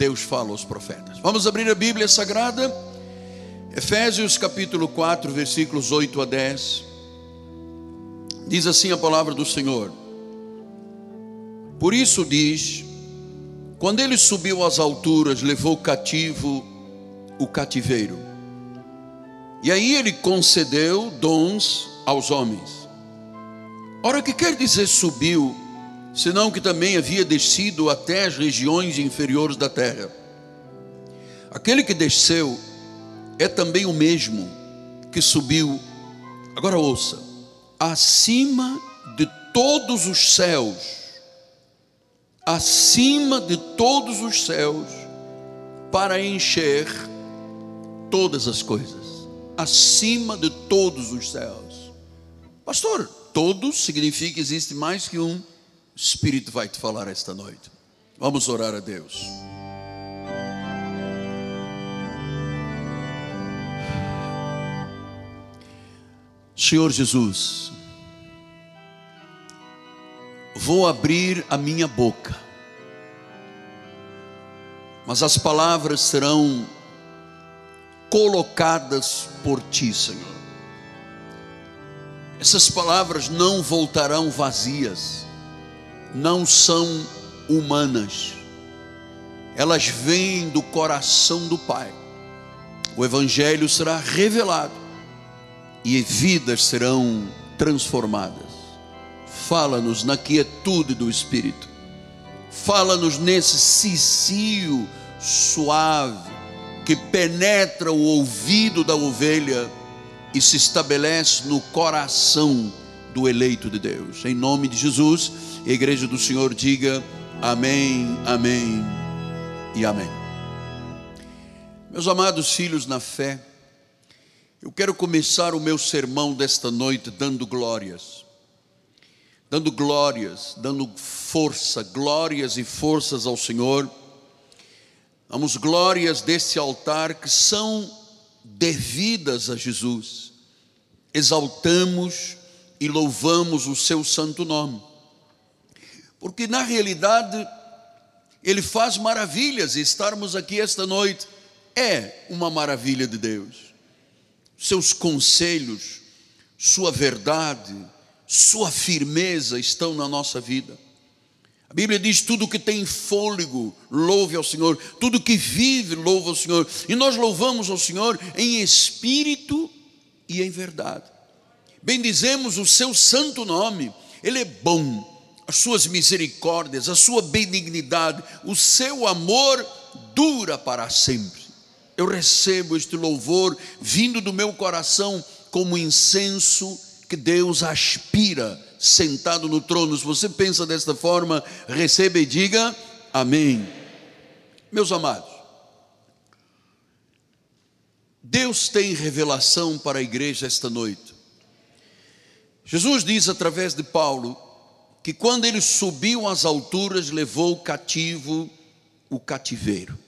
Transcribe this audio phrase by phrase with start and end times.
[0.00, 1.18] Deus fala aos profetas.
[1.18, 2.74] Vamos abrir a Bíblia Sagrada,
[3.76, 6.84] Efésios capítulo 4, versículos 8 a 10.
[8.48, 9.92] Diz assim a palavra do Senhor:
[11.78, 12.82] Por isso diz,
[13.78, 16.64] quando ele subiu às alturas, levou cativo
[17.38, 18.18] o cativeiro.
[19.62, 22.88] E aí ele concedeu dons aos homens.
[24.02, 25.54] Ora, o que quer dizer subiu,
[26.14, 30.10] senão que também havia descido até as regiões inferiores da terra?
[31.50, 32.58] Aquele que desceu
[33.38, 34.48] é também o mesmo
[35.10, 35.80] que subiu,
[36.56, 37.18] agora ouça,
[37.78, 38.80] acima
[39.16, 41.00] de todos os céus
[42.44, 44.88] acima de todos os céus,
[45.92, 46.86] para encher
[48.10, 51.92] todas as coisas, acima de todos os céus.
[52.64, 55.40] Pastor, todos significa que existe mais que um.
[56.00, 57.70] O Espírito vai te falar esta noite.
[58.18, 59.26] Vamos orar a Deus.
[66.56, 67.70] Senhor Jesus,
[70.56, 72.34] vou abrir a minha boca,
[75.06, 76.66] mas as palavras serão
[78.08, 80.34] colocadas por ti, Senhor.
[82.40, 85.19] Essas palavras não voltarão vazias,
[86.14, 86.86] não são
[87.48, 88.34] humanas,
[89.56, 91.92] elas vêm do coração do Pai.
[92.96, 94.72] O Evangelho será revelado
[95.84, 98.50] e vidas serão transformadas.
[99.48, 101.68] Fala-nos na quietude do Espírito.
[102.50, 104.88] Fala-nos nesse cicio
[105.20, 106.30] suave
[106.84, 109.70] que penetra o ouvido da ovelha
[110.34, 112.72] e se estabelece no coração
[113.14, 114.24] do eleito de Deus.
[114.24, 115.32] Em nome de Jesus,
[115.66, 117.02] a igreja do Senhor diga
[117.42, 118.82] amém, amém
[119.74, 120.08] e amém.
[121.90, 123.40] Meus amados filhos na fé,
[124.62, 128.24] eu quero começar o meu sermão desta noite dando glórias
[129.50, 133.90] dando glórias, dando força, glórias e forças ao Senhor.
[135.28, 137.90] Damos glórias desse altar que são
[138.44, 140.32] devidas a Jesus.
[141.12, 142.36] Exaltamos
[142.80, 144.80] e louvamos o seu santo nome.
[146.20, 147.48] Porque na realidade
[148.44, 151.26] ele faz maravilhas e estarmos aqui esta noite
[151.74, 153.74] é uma maravilha de Deus.
[154.58, 156.00] Seus conselhos,
[156.58, 157.74] sua verdade,
[158.26, 160.78] sua firmeza estão na nossa vida.
[161.70, 166.36] A Bíblia diz: tudo que tem fôlego, louve ao Senhor, tudo que vive, louve ao
[166.36, 166.68] Senhor.
[166.88, 169.70] E nós louvamos ao Senhor em espírito
[170.28, 171.04] e em verdade.
[171.82, 173.92] Bendizemos o seu santo nome,
[174.22, 175.09] Ele é bom,
[175.50, 179.66] as suas misericórdias, a sua benignidade, o seu amor
[180.14, 181.40] dura para sempre.
[181.96, 186.78] Eu recebo este louvor vindo do meu coração como incenso
[187.08, 189.98] que Deus aspira sentado no trono.
[189.98, 192.74] Se você pensa desta forma, receba e diga
[193.12, 193.68] amém.
[194.70, 195.28] Meus amados,
[198.22, 201.12] Deus tem revelação para a igreja esta noite.
[202.64, 204.49] Jesus diz através de Paulo
[205.02, 208.50] que quando ele subiu às alturas, levou cativo
[209.08, 209.98] o cativeiro.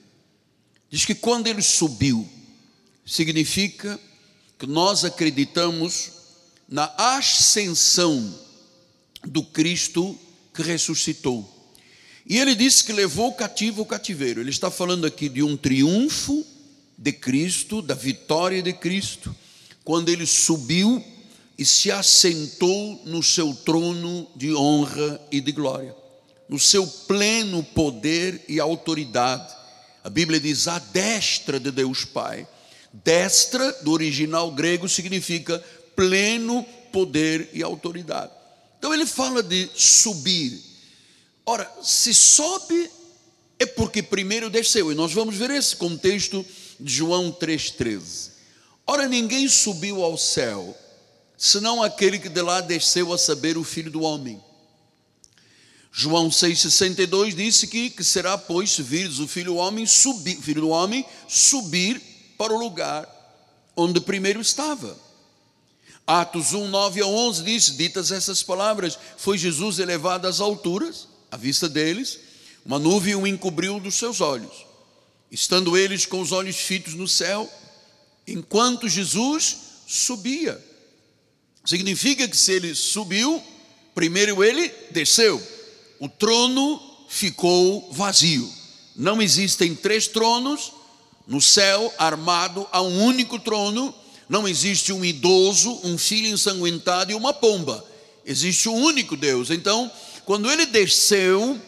[0.89, 2.27] Diz que quando ele subiu,
[3.05, 3.99] significa
[4.59, 6.11] que nós acreditamos
[6.69, 8.39] na ascensão
[9.23, 10.17] do Cristo
[10.53, 11.49] que ressuscitou.
[12.25, 14.39] E ele disse que levou o cativo o cativeiro.
[14.39, 16.45] Ele está falando aqui de um triunfo
[16.97, 19.35] de Cristo, da vitória de Cristo,
[19.83, 21.03] quando ele subiu
[21.57, 25.95] e se assentou no seu trono de honra e de glória,
[26.49, 29.53] no seu pleno poder e autoridade.
[30.03, 32.47] A Bíblia diz a destra de Deus Pai.
[32.91, 35.63] Destra, do original grego, significa
[35.95, 38.31] pleno poder e autoridade.
[38.77, 40.59] Então ele fala de subir.
[41.45, 42.89] Ora, se sobe
[43.59, 46.45] é porque primeiro desceu, e nós vamos ver esse contexto
[46.79, 48.31] de João 3,13.
[48.85, 50.77] Ora, ninguém subiu ao céu,
[51.45, 54.41] senão aquele que de lá desceu a saber o Filho do Homem.
[55.91, 60.61] João 6,62 disse que, que será, pois, se vires o Filho do Homem subir, Filho
[60.61, 62.01] do Homem subir
[62.37, 63.05] para o lugar
[63.75, 64.97] onde primeiro estava.
[66.07, 71.35] Atos 1, 9 a 11 diz: Ditas essas palavras, foi Jesus elevado às alturas, à
[71.35, 72.21] vista deles,
[72.65, 74.65] uma nuvem o encobriu dos seus olhos.
[75.29, 77.51] Estando eles com os olhos fitos no céu,
[78.25, 80.71] enquanto Jesus subia.
[81.65, 83.41] Significa que se ele subiu,
[83.95, 85.41] primeiro ele desceu,
[85.99, 88.51] o trono ficou vazio.
[88.95, 90.71] não existem três tronos,
[91.25, 93.93] no céu armado há um único trono,
[94.27, 97.83] não existe um idoso, um filho ensanguentado e uma pomba.
[98.25, 99.49] Existe um único Deus.
[99.49, 99.89] Então,
[100.25, 101.59] quando ele desceu,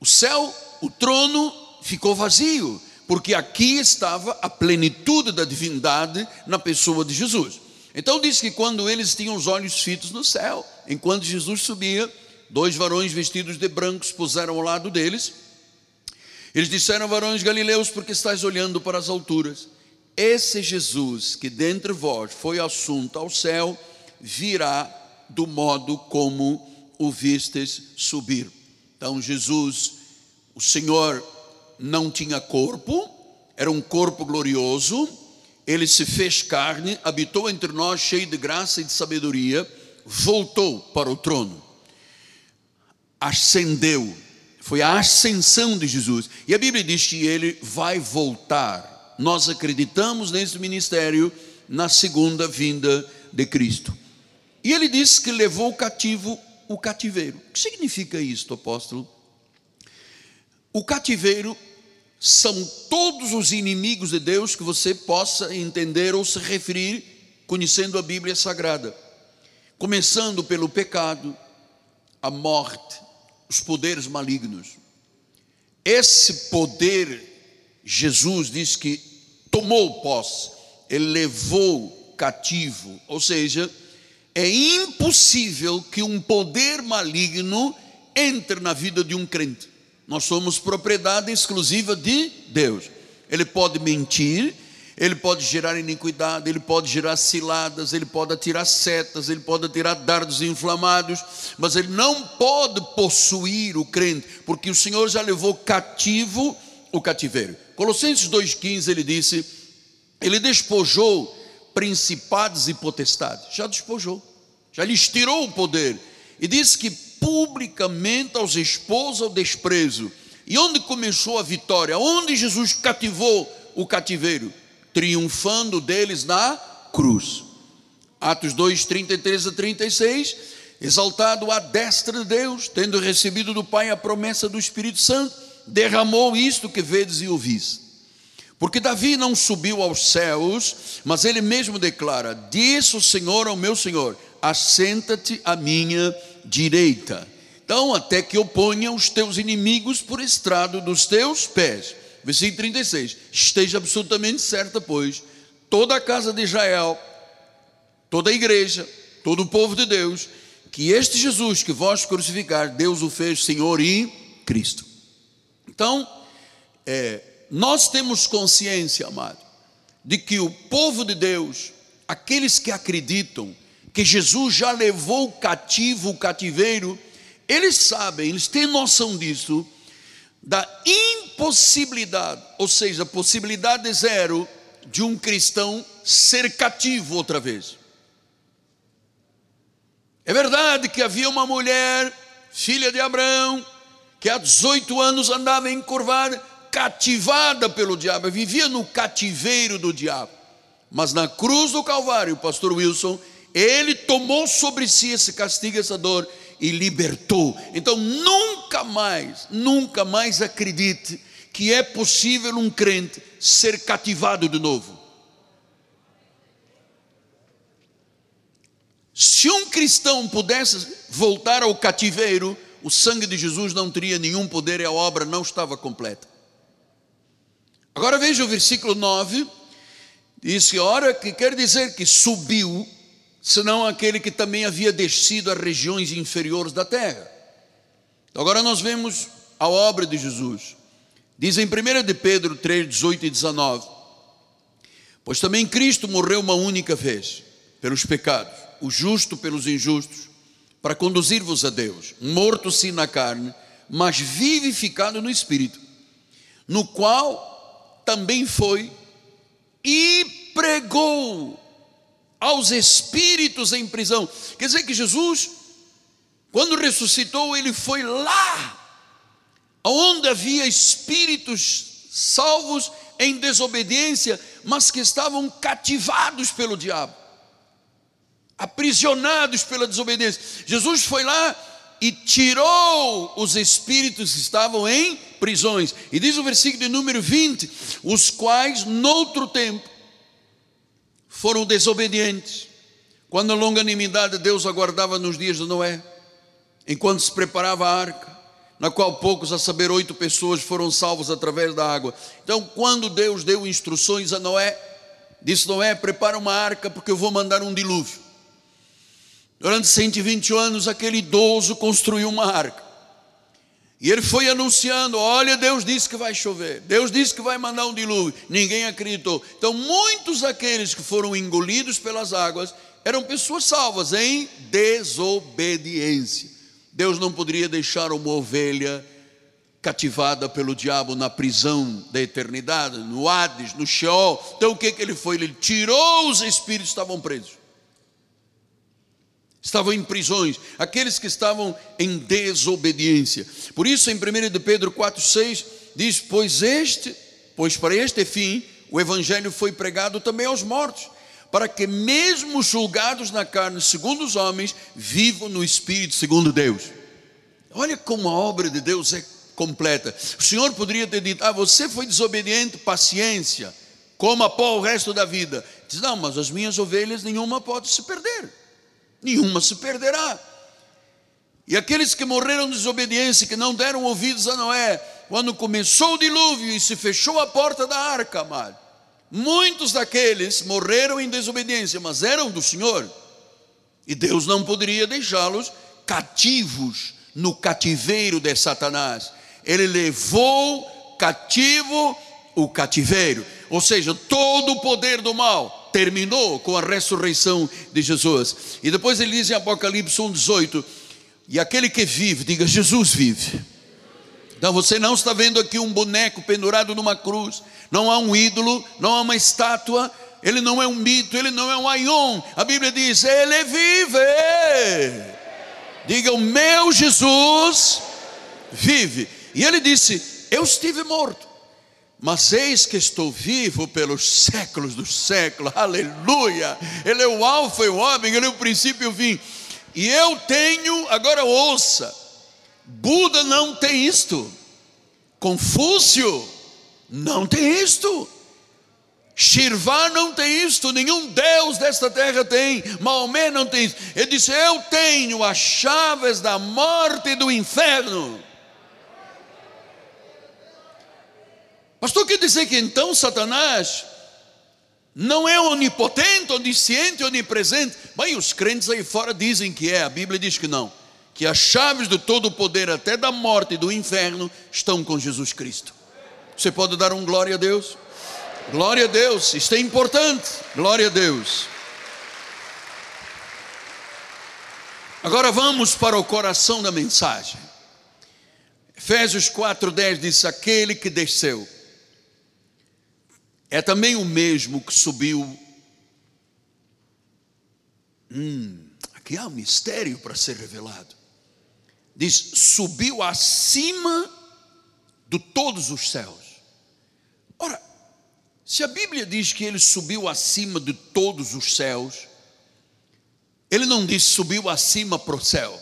[0.00, 1.52] o céu, o trono
[1.82, 7.61] ficou vazio, porque aqui estava a plenitude da divindade na pessoa de Jesus.
[7.94, 12.10] Então diz que quando eles tinham os olhos fitos no céu, enquanto Jesus subia,
[12.48, 15.32] dois varões vestidos de branco se puseram ao lado deles.
[16.54, 19.68] Eles disseram, varões galileus, porque estáis olhando para as alturas?
[20.16, 23.78] Esse Jesus que dentre vós foi assunto ao céu,
[24.20, 24.90] virá
[25.28, 28.50] do modo como o vistes subir.
[28.96, 29.92] Então Jesus,
[30.54, 31.26] o Senhor
[31.78, 33.08] não tinha corpo,
[33.56, 35.08] era um corpo glorioso,
[35.66, 39.68] ele se fez carne, habitou entre nós, cheio de graça e de sabedoria,
[40.04, 41.62] voltou para o trono,
[43.20, 44.16] ascendeu,
[44.60, 49.14] foi a ascensão de Jesus, e a Bíblia diz que ele vai voltar.
[49.18, 51.32] Nós acreditamos nesse ministério
[51.68, 53.96] na segunda vinda de Cristo.
[54.64, 56.38] E ele disse que levou o cativo
[56.68, 57.38] o cativeiro.
[57.38, 59.08] O que significa isto, apóstolo?
[60.72, 61.56] O cativeiro
[62.24, 67.04] são todos os inimigos de Deus que você possa entender ou se referir
[67.48, 68.96] conhecendo a Bíblia Sagrada.
[69.76, 71.36] Começando pelo pecado,
[72.22, 73.00] a morte,
[73.48, 74.76] os poderes malignos.
[75.84, 79.02] Esse poder, Jesus diz que
[79.50, 80.52] tomou posse,
[80.88, 83.68] ele levou cativo, ou seja,
[84.32, 87.74] é impossível que um poder maligno
[88.14, 89.71] entre na vida de um crente.
[90.12, 92.90] Nós somos propriedade exclusiva de Deus.
[93.30, 94.52] Ele pode mentir,
[94.94, 99.94] ele pode gerar iniquidade, ele pode gerar ciladas, ele pode atirar setas, ele pode atirar
[99.94, 101.24] dardos inflamados,
[101.56, 106.54] mas ele não pode possuir o crente, porque o Senhor já levou cativo
[106.92, 107.56] o cativeiro.
[107.74, 109.42] Colossenses 2,15 ele disse:
[110.20, 111.34] Ele despojou
[111.72, 114.22] principados e potestades, já despojou,
[114.74, 115.98] já lhes tirou o poder,
[116.38, 120.10] e disse que publicamente aos expôs ao desprezo.
[120.44, 121.96] E onde começou a vitória?
[121.96, 124.52] Onde Jesus cativou o cativeiro?
[124.92, 126.60] Triunfando deles na
[126.92, 127.44] cruz.
[128.20, 130.36] Atos 2, 33 a 36.
[130.80, 135.32] Exaltado à destra de Deus, tendo recebido do Pai a promessa do Espírito Santo,
[135.64, 137.80] derramou isto que vedes e ouvis.
[138.58, 143.76] Porque Davi não subiu aos céus, mas ele mesmo declara: Disse o Senhor ao meu
[143.76, 146.31] Senhor: Assenta-te à minha direita.
[147.64, 151.94] Então, até que eu ponha os teus inimigos por estrado dos teus pés.
[152.24, 153.16] Versículo 36.
[153.32, 155.22] Esteja absolutamente certa, pois,
[155.70, 156.98] toda a casa de Israel,
[158.10, 158.88] toda a igreja,
[159.24, 160.28] todo o povo de Deus,
[160.70, 164.06] que este Jesus que vós crucificar, Deus o fez Senhor e
[164.44, 164.84] Cristo.
[165.68, 166.06] Então,
[166.86, 169.38] é, nós temos consciência, amado,
[170.04, 171.72] de que o povo de Deus,
[172.08, 173.54] aqueles que acreditam,
[173.92, 176.98] que Jesus já levou cativo o cativeiro,
[177.46, 179.66] eles sabem, eles têm noção disso,
[180.42, 184.48] da impossibilidade, ou seja, possibilidade zero
[184.86, 187.76] de um cristão ser cativo outra vez.
[190.24, 192.12] É verdade que havia uma mulher,
[192.50, 193.64] filha de Abraão,
[194.18, 200.32] que há 18 anos andava encurvada, cativada pelo diabo, vivia no cativeiro do diabo.
[200.90, 203.18] Mas na cruz do Calvário, o pastor Wilson,
[203.54, 206.28] ele tomou sobre si esse castigo, essa dor
[206.60, 207.56] e libertou.
[207.74, 211.20] Então nunca mais, nunca mais acredite
[211.52, 215.00] que é possível um crente ser cativado de novo.
[219.14, 224.80] Se um cristão pudesse voltar ao cativeiro, o sangue de Jesus não teria nenhum poder
[224.80, 226.26] e a obra não estava completa.
[227.94, 229.46] Agora veja o versículo 9,
[230.42, 232.88] diz que hora que quer dizer que subiu
[233.42, 237.28] senão aquele que também havia descido às regiões inferiores da terra.
[238.32, 239.26] Agora nós vemos
[239.58, 240.76] a obra de Jesus.
[241.36, 243.84] Diz em 1 de Pedro 3, 18 e 19:
[245.24, 247.42] Pois também Cristo morreu uma única vez
[247.80, 250.30] pelos pecados, o justo pelos injustos,
[250.80, 253.52] para conduzir-vos a Deus, morto sim na carne,
[253.90, 255.80] mas vivificado no espírito,
[256.66, 258.90] no qual também foi
[259.84, 261.61] e pregou
[262.42, 264.28] aos espíritos em prisão.
[264.58, 265.48] Quer dizer que Jesus,
[266.50, 268.78] quando ressuscitou, ele foi lá,
[269.84, 277.14] onde havia espíritos salvos em desobediência, mas que estavam cativados pelo diabo,
[278.58, 280.42] aprisionados pela desobediência.
[280.66, 281.56] Jesus foi lá
[282.00, 285.94] e tirou os espíritos que estavam em prisões.
[286.10, 287.70] E diz o versículo de número 20:
[288.02, 289.91] os quais, noutro tempo,
[291.42, 292.68] foram desobedientes,
[293.28, 296.00] quando a longanimidade de Deus aguardava nos dias de Noé,
[296.86, 298.38] enquanto se preparava a arca,
[298.78, 302.14] na qual poucos, a saber, oito pessoas foram salvos através da água.
[302.44, 304.78] Então, quando Deus deu instruções a Noé,
[305.42, 308.20] disse: Noé, prepara uma arca, porque eu vou mandar um dilúvio.
[309.58, 312.84] Durante 120 anos, aquele idoso construiu uma arca.
[314.02, 317.86] E ele foi anunciando: Olha, Deus disse que vai chover, Deus disse que vai mandar
[317.86, 318.34] um dilúvio.
[318.48, 319.40] Ninguém acreditou.
[319.56, 326.50] Então, muitos daqueles que foram engolidos pelas águas eram pessoas salvas em desobediência.
[326.92, 329.06] Deus não poderia deixar uma ovelha
[329.80, 334.54] cativada pelo diabo na prisão da eternidade, no Hades, no Sheol.
[334.56, 335.36] Então, o que, que ele foi?
[335.36, 337.61] Ele tirou os espíritos que estavam presos
[339.62, 343.46] estavam em prisões, aqueles que estavam em desobediência.
[343.74, 345.64] Por isso, em 1 de Pedro 4,6
[345.94, 347.14] diz: Pois este,
[347.54, 351.08] pois para este fim, o Evangelho foi pregado também aos mortos,
[351.52, 356.82] para que, mesmo julgados na carne, segundo os homens, vivam no Espírito, segundo Deus.
[357.70, 360.14] Olha como a obra de Deus é completa.
[360.38, 363.72] O Senhor poderia ter dito: Ah, você foi desobediente, paciência,
[364.18, 365.64] coma pó o resto da vida.
[365.88, 368.61] Diz: Não, mas as minhas ovelhas, nenhuma pode se perder
[369.22, 370.38] nenhuma se perderá.
[371.66, 374.98] E aqueles que morreram de desobediência, que não deram ouvidos a Noé,
[375.28, 378.76] quando começou o dilúvio e se fechou a porta da arca, amado,
[379.30, 383.08] muitos daqueles morreram em desobediência, mas eram do Senhor,
[384.06, 385.72] e Deus não poderia deixá-los
[386.04, 389.32] cativos no cativeiro de Satanás.
[389.64, 392.18] Ele levou cativo
[392.56, 398.78] o cativeiro, ou seja, todo o poder do mal terminou com a ressurreição de Jesus.
[398.82, 400.84] E depois ele diz em Apocalipse 1,18:
[401.48, 403.60] E aquele que vive, diga: Jesus vive.
[404.56, 408.84] Então você não está vendo aqui um boneco pendurado numa cruz, não há um ídolo,
[409.00, 410.10] não há uma estátua,
[410.42, 412.40] ele não é um mito, ele não é um aion.
[412.56, 414.18] A Bíblia diz: Ele vive.
[416.06, 418.02] Diga: O meu Jesus
[418.72, 419.28] vive.
[419.54, 421.51] E ele disse: Eu estive morto
[422.22, 426.78] mas eis que estou vivo pelos séculos dos séculos, aleluia.
[427.04, 429.40] Ele é o Alfa e o Ômega, ele é o princípio e o fim.
[429.92, 432.14] E eu tenho, agora ouça,
[432.84, 434.48] Buda não tem isto,
[435.40, 436.48] Confúcio
[437.10, 438.28] não tem isto,
[439.34, 444.00] Shirvá não tem isto, nenhum Deus desta terra tem, Maomé não tem isto.
[444.14, 448.51] Ele disse: Eu tenho as chaves da morte e do inferno.
[452.02, 454.04] Pastor, quer dizer que então Satanás
[455.14, 457.96] não é onipotente, onisciente, onipresente?
[458.16, 460.92] Bem, os crentes aí fora dizem que é, a Bíblia diz que não.
[461.32, 465.16] Que as chaves de todo o poder, até da morte e do inferno, estão com
[465.16, 465.94] Jesus Cristo.
[466.56, 467.96] Você pode dar um glória a Deus?
[468.72, 470.50] Glória a Deus, isto é importante.
[470.74, 471.66] Glória a Deus.
[475.22, 477.60] Agora vamos para o coração da mensagem.
[478.96, 481.64] Efésios 4,10 diz: Aquele que desceu
[483.72, 485.58] é também o mesmo que subiu.
[488.30, 491.16] Hum, aqui há um mistério para ser revelado.
[492.14, 494.30] Diz: subiu acima
[495.26, 496.60] de todos os céus.
[497.58, 497.82] Ora,
[498.62, 502.28] se a Bíblia diz que ele subiu acima de todos os céus,
[503.70, 505.80] ele não diz subiu acima para o céu,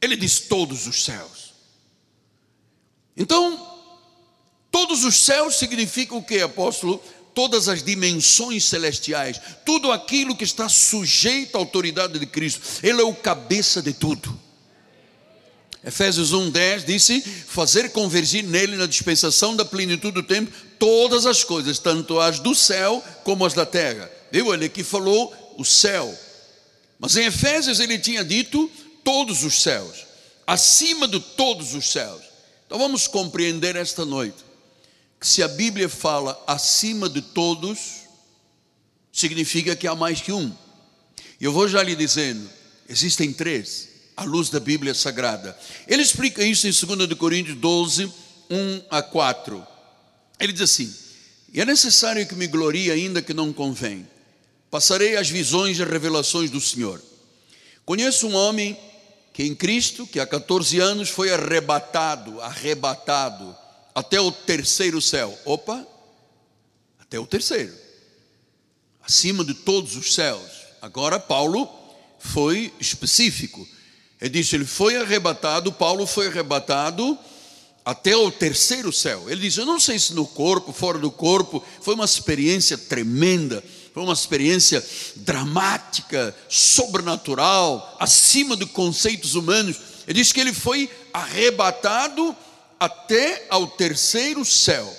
[0.00, 1.52] ele diz todos os céus.
[3.14, 3.73] Então,
[4.74, 7.00] Todos os céus significam o que, apóstolo?
[7.32, 13.04] Todas as dimensões celestiais, tudo aquilo que está sujeito à autoridade de Cristo, Ele é
[13.04, 14.36] o cabeça de tudo.
[15.84, 21.78] Efésios 1,10 disse: fazer convergir nele na dispensação da plenitude do tempo todas as coisas,
[21.78, 24.10] tanto as do céu como as da terra.
[24.32, 24.52] Viu?
[24.52, 26.12] Ele aqui falou o céu,
[26.98, 28.68] mas em Efésios ele tinha dito
[29.04, 30.04] todos os céus,
[30.44, 32.22] acima de todos os céus.
[32.66, 34.53] Então vamos compreender esta noite
[35.26, 38.02] se a Bíblia fala acima de todos,
[39.10, 40.52] significa que há mais que um.
[41.40, 42.46] Eu vou já lhe dizendo,
[42.86, 45.58] existem três, à luz da Bíblia Sagrada.
[45.88, 48.12] Ele explica isso em 2 Coríntios 12,
[48.50, 49.66] 1 a 4.
[50.38, 50.94] Ele diz assim:
[51.54, 54.06] E é necessário que me glorie, ainda que não convém.
[54.70, 57.00] Passarei as visões e revelações do Senhor.
[57.86, 58.78] Conheço um homem
[59.32, 63.63] que em Cristo, que há 14 anos foi arrebatado, arrebatado
[63.94, 65.38] até o terceiro céu.
[65.44, 65.86] Opa,
[66.98, 67.72] até o terceiro,
[69.02, 70.50] acima de todos os céus.
[70.82, 71.68] Agora, Paulo
[72.18, 73.66] foi específico.
[74.20, 77.18] Ele disse: ele foi arrebatado, Paulo foi arrebatado
[77.84, 79.30] até o terceiro céu.
[79.30, 83.62] Ele diz: Eu não sei se no corpo, fora do corpo, foi uma experiência tremenda,
[83.92, 84.84] foi uma experiência
[85.16, 89.76] dramática, sobrenatural, acima de conceitos humanos.
[90.06, 92.36] Ele diz que ele foi arrebatado
[92.84, 94.94] até ao terceiro céu.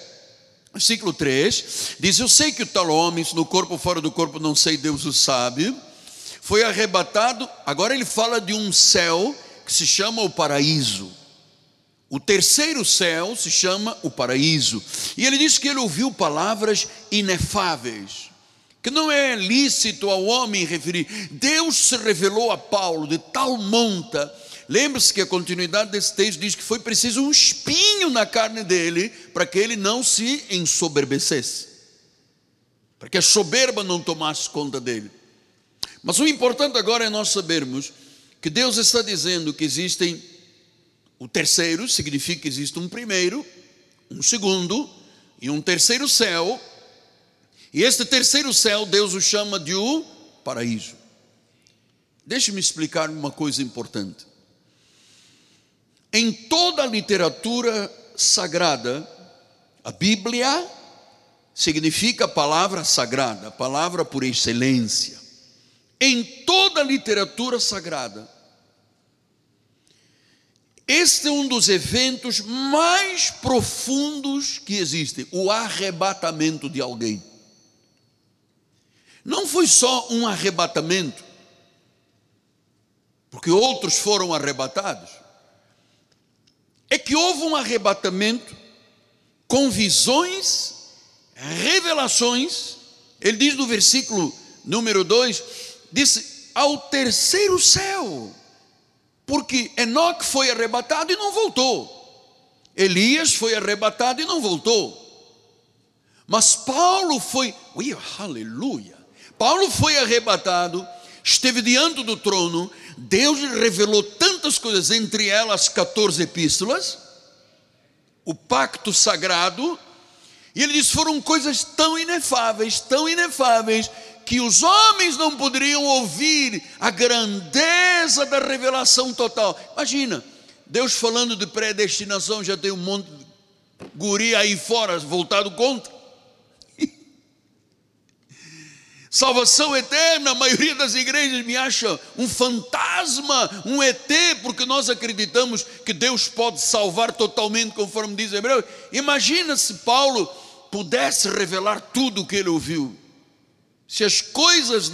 [0.74, 4.56] Versículo 3 diz: Eu sei que o tal homem, no corpo, fora do corpo, não
[4.56, 5.76] sei, Deus o sabe.
[6.42, 11.12] Foi arrebatado, agora ele fala de um céu que se chama o paraíso.
[12.10, 14.84] O terceiro céu se chama o paraíso.
[15.18, 18.30] E ele diz que ele ouviu palavras inefáveis,
[18.84, 21.08] que não é lícito ao homem referir.
[21.32, 24.32] Deus se revelou a Paulo de tal monta.
[24.68, 29.10] Lembre-se que a continuidade desse texto diz que foi preciso um espinho na carne dele
[29.34, 31.68] para que ele não se ensoberbecesse,
[32.98, 35.12] para que a soberba não tomasse conta dele.
[36.02, 37.94] Mas o importante agora é nós sabermos
[38.42, 40.22] que Deus está dizendo que existem
[41.18, 43.46] o terceiro significa que existe um primeiro,
[44.12, 44.90] um segundo
[45.42, 46.60] e um terceiro céu.
[47.74, 50.04] E este terceiro céu, Deus o chama de o
[50.44, 50.96] paraíso.
[52.26, 54.26] Deixe-me explicar uma coisa importante.
[56.16, 59.06] Em toda a literatura sagrada,
[59.84, 60.66] a Bíblia
[61.54, 65.20] significa palavra sagrada, palavra por excelência.
[66.00, 68.30] Em toda a literatura sagrada,
[70.88, 77.22] este é um dos eventos mais profundos que existem o arrebatamento de alguém.
[79.26, 81.26] Não foi só um arrebatamento,
[83.30, 85.25] porque outros foram arrebatados.
[86.96, 88.56] É que houve um arrebatamento
[89.50, 90.76] com visões,
[91.36, 92.78] revelações.
[93.20, 94.34] Ele diz no versículo
[94.64, 95.44] número 2:
[95.92, 98.34] disse ao terceiro céu.
[99.26, 101.92] Porque Enoque foi arrebatado e não voltou.
[102.78, 104.96] Elias foi arrebatado e não voltou.
[106.26, 108.98] Mas Paulo foi, ui, aleluia.
[109.38, 110.88] Paulo foi arrebatado,
[111.22, 116.98] esteve diante do trono, Deus revelou tantas coisas, entre elas 14 epístolas,
[118.24, 119.78] o pacto sagrado,
[120.56, 123.90] e ele diz: foram coisas tão inefáveis, tão inefáveis,
[124.26, 129.60] que os homens não poderiam ouvir a grandeza da revelação total.
[129.74, 130.24] Imagina,
[130.66, 133.26] Deus falando de predestinação, já tem um monte de
[133.94, 135.95] guri aí fora voltado contra.
[139.16, 145.66] Salvação eterna, a maioria das igrejas me acha um fantasma, um ET, porque nós acreditamos
[145.86, 148.62] que Deus pode salvar totalmente, conforme diz Hebreu.
[148.92, 150.26] Imagina se Paulo
[150.70, 152.94] pudesse revelar tudo o que ele ouviu
[153.88, 154.92] se as coisas,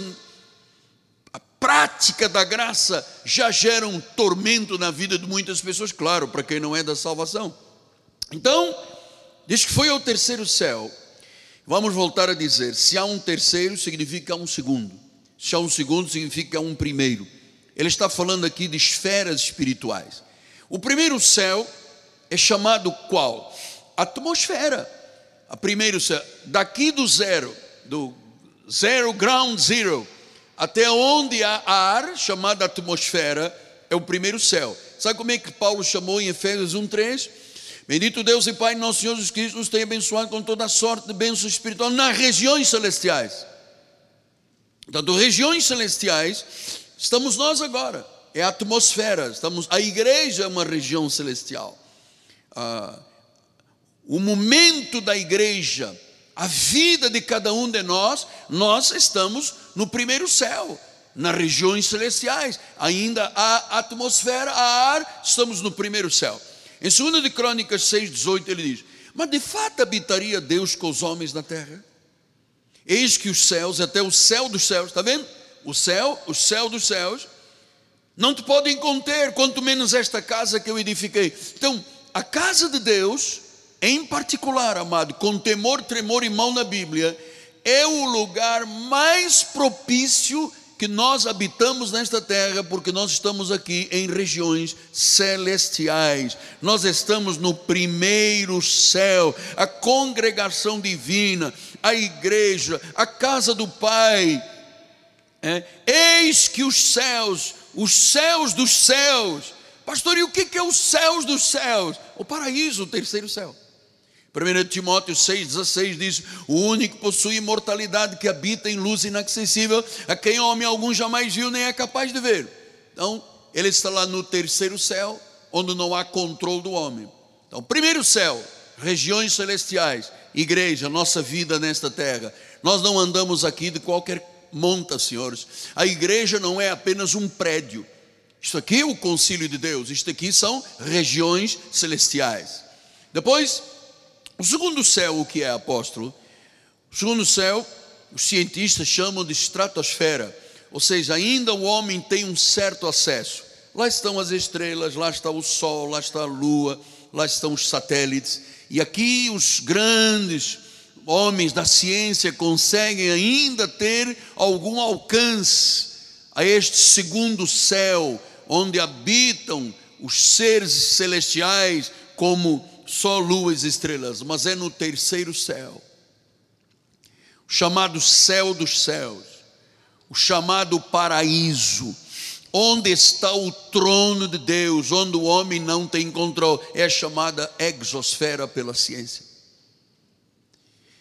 [1.32, 6.60] a prática da graça já geram tormento na vida de muitas pessoas, claro, para quem
[6.60, 7.52] não é da salvação.
[8.30, 8.72] Então,
[9.48, 10.88] diz que foi ao terceiro céu.
[11.66, 14.92] Vamos voltar a dizer: se há um terceiro, significa um segundo.
[15.38, 17.26] Se há um segundo, significa um primeiro.
[17.74, 20.22] Ele está falando aqui de esferas espirituais.
[20.68, 21.66] O primeiro céu
[22.30, 23.56] é chamado qual?
[23.96, 24.88] Atmosfera.
[25.48, 28.14] A primeiro céu, daqui do zero, do
[28.70, 30.06] zero, ground zero,
[30.56, 33.54] até onde há ar, chamada atmosfera,
[33.90, 34.74] é o primeiro céu.
[34.98, 37.28] Sabe como é que Paulo chamou em Efésios 1,3?
[37.86, 41.12] Bendito Deus e Pai, nosso Senhor Jesus Cristo, nos tem abençoado com toda sorte de
[41.12, 43.46] bênçãos espirituais nas regiões celestiais.
[44.84, 46.44] Portanto, regiões celestiais,
[46.96, 51.78] estamos nós agora, é a atmosfera, estamos, a igreja é uma região celestial.
[52.54, 52.98] Ah,
[54.06, 55.96] o momento da igreja
[56.34, 60.80] a vida de cada um de nós, nós estamos no primeiro céu,
[61.14, 62.58] nas regiões celestiais.
[62.78, 66.40] Ainda há atmosfera, há ar, estamos no primeiro céu.
[66.82, 71.32] Em 2 de Crônicas 6,18 ele diz: Mas de fato habitaria Deus com os homens
[71.32, 71.84] na terra?
[72.84, 75.24] Eis que os céus, até o céu dos céus, está vendo?
[75.64, 77.28] O céu, o céu dos céus,
[78.16, 81.32] não te podem conter, quanto menos esta casa que eu edifiquei.
[81.54, 83.42] Então, a casa de Deus
[83.84, 87.18] em particular, amado, com temor, tremor e mão na Bíblia,
[87.64, 94.08] é o lugar mais propício que nós habitamos nesta terra, porque nós estamos aqui em
[94.08, 96.36] regiões celestiais.
[96.60, 104.42] Nós estamos no primeiro céu, a congregação divina, a igreja, a casa do Pai.
[105.40, 109.54] É, eis que os céus, os céus dos céus,
[109.86, 111.96] pastor, e o que é os céus dos céus?
[112.16, 113.54] O paraíso, o terceiro céu.
[114.34, 120.40] 1 Timóteo 6,16 diz: O único possui imortalidade, que habita em luz inacessível, a quem
[120.40, 122.48] homem algum jamais viu nem é capaz de ver.
[122.94, 125.20] Então, ele está lá no terceiro céu,
[125.52, 127.10] onde não há controle do homem.
[127.46, 128.42] Então, primeiro céu,
[128.78, 132.32] regiões celestiais, igreja, nossa vida nesta terra.
[132.62, 135.46] Nós não andamos aqui de qualquer monta, senhores.
[135.76, 137.86] A igreja não é apenas um prédio.
[138.40, 142.64] Isto aqui é o concílio de Deus, isto aqui são regiões celestiais.
[143.12, 143.62] Depois,
[144.38, 146.14] o segundo céu, o que é apóstolo?
[146.90, 147.66] O segundo céu,
[148.12, 150.36] os cientistas chamam de estratosfera,
[150.70, 153.44] ou seja, ainda o homem tem um certo acesso.
[153.74, 156.80] Lá estão as estrelas, lá está o sol, lá está a lua,
[157.12, 160.58] lá estão os satélites, e aqui os grandes
[161.06, 165.92] homens da ciência conseguem ainda ter algum alcance
[166.34, 174.44] a este segundo céu, onde habitam os seres celestiais como só luas e estrelas, mas
[174.44, 175.82] é no terceiro céu,
[177.48, 179.24] o chamado céu dos céus,
[180.10, 181.96] o chamado paraíso,
[182.52, 188.46] onde está o trono de Deus, onde o homem não tem controle, é chamada exosfera
[188.46, 189.24] pela ciência.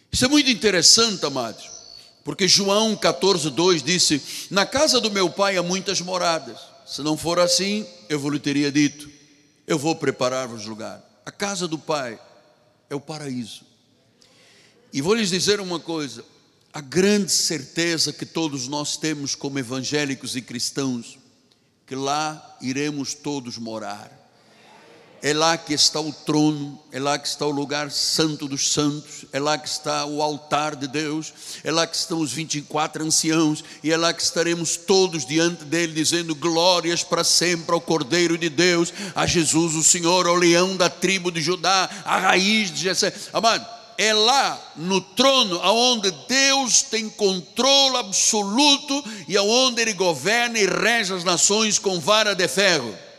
[0.09, 1.69] Isso é muito interessante, amados,
[2.23, 6.57] porque João 14, 2 disse: Na casa do meu pai há muitas moradas.
[6.85, 9.09] Se não for assim, eu lhe teria dito:
[9.67, 11.10] Eu vou preparar-vos lugar.
[11.31, 12.19] A casa do pai
[12.89, 13.63] é o paraíso.
[14.91, 16.25] E vou lhes dizer uma coisa:
[16.73, 21.17] a grande certeza que todos nós temos como evangélicos e cristãos,
[21.87, 24.20] que lá iremos todos morar
[25.21, 29.25] é lá que está o trono, é lá que está o lugar santo dos santos,
[29.31, 31.31] é lá que está o altar de Deus,
[31.63, 35.93] é lá que estão os 24 anciãos, e é lá que estaremos todos diante dele,
[35.93, 40.89] dizendo glórias para sempre ao Cordeiro de Deus, a Jesus, o Senhor, ao leão da
[40.89, 43.13] tribo de Judá, a raiz de Jessé.
[43.31, 43.65] Amado,
[43.97, 51.13] é lá no trono aonde Deus tem controle absoluto e aonde ele governa e rege
[51.13, 53.10] as nações com vara de ferro.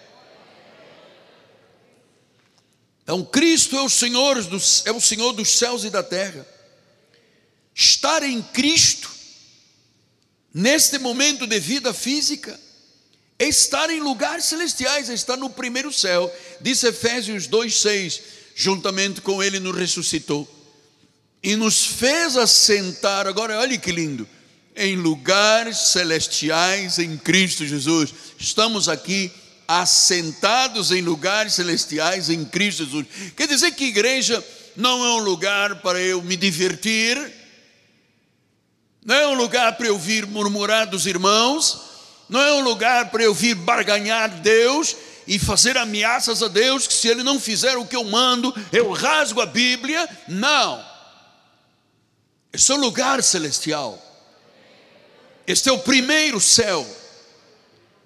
[3.02, 6.46] Então Cristo é o Senhor dos, é o Senhor dos céus e da terra.
[7.74, 9.10] Estar em Cristo
[10.54, 12.58] neste momento de vida física
[13.38, 16.32] é estar em lugares celestiais, é estar no primeiro céu.
[16.60, 18.20] Diz Efésios 2:6,
[18.54, 20.48] juntamente com ele nos ressuscitou
[21.42, 24.28] e nos fez assentar, agora olhe que lindo,
[24.76, 28.14] em lugares celestiais em Cristo Jesus.
[28.38, 29.32] Estamos aqui
[29.66, 33.06] assentados em lugares celestiais em Cristo Jesus.
[33.36, 34.44] Quer dizer que igreja
[34.76, 37.32] não é um lugar para eu me divertir,
[39.04, 41.80] não é um lugar para eu vir murmurar dos irmãos,
[42.28, 44.96] não é um lugar para eu vir barganhar Deus
[45.26, 48.90] e fazer ameaças a Deus que se Ele não fizer o que eu mando, eu
[48.92, 50.08] rasgo a Bíblia.
[50.28, 50.84] Não.
[52.52, 54.00] Esse é o lugar celestial.
[55.46, 56.86] Este é o primeiro céu.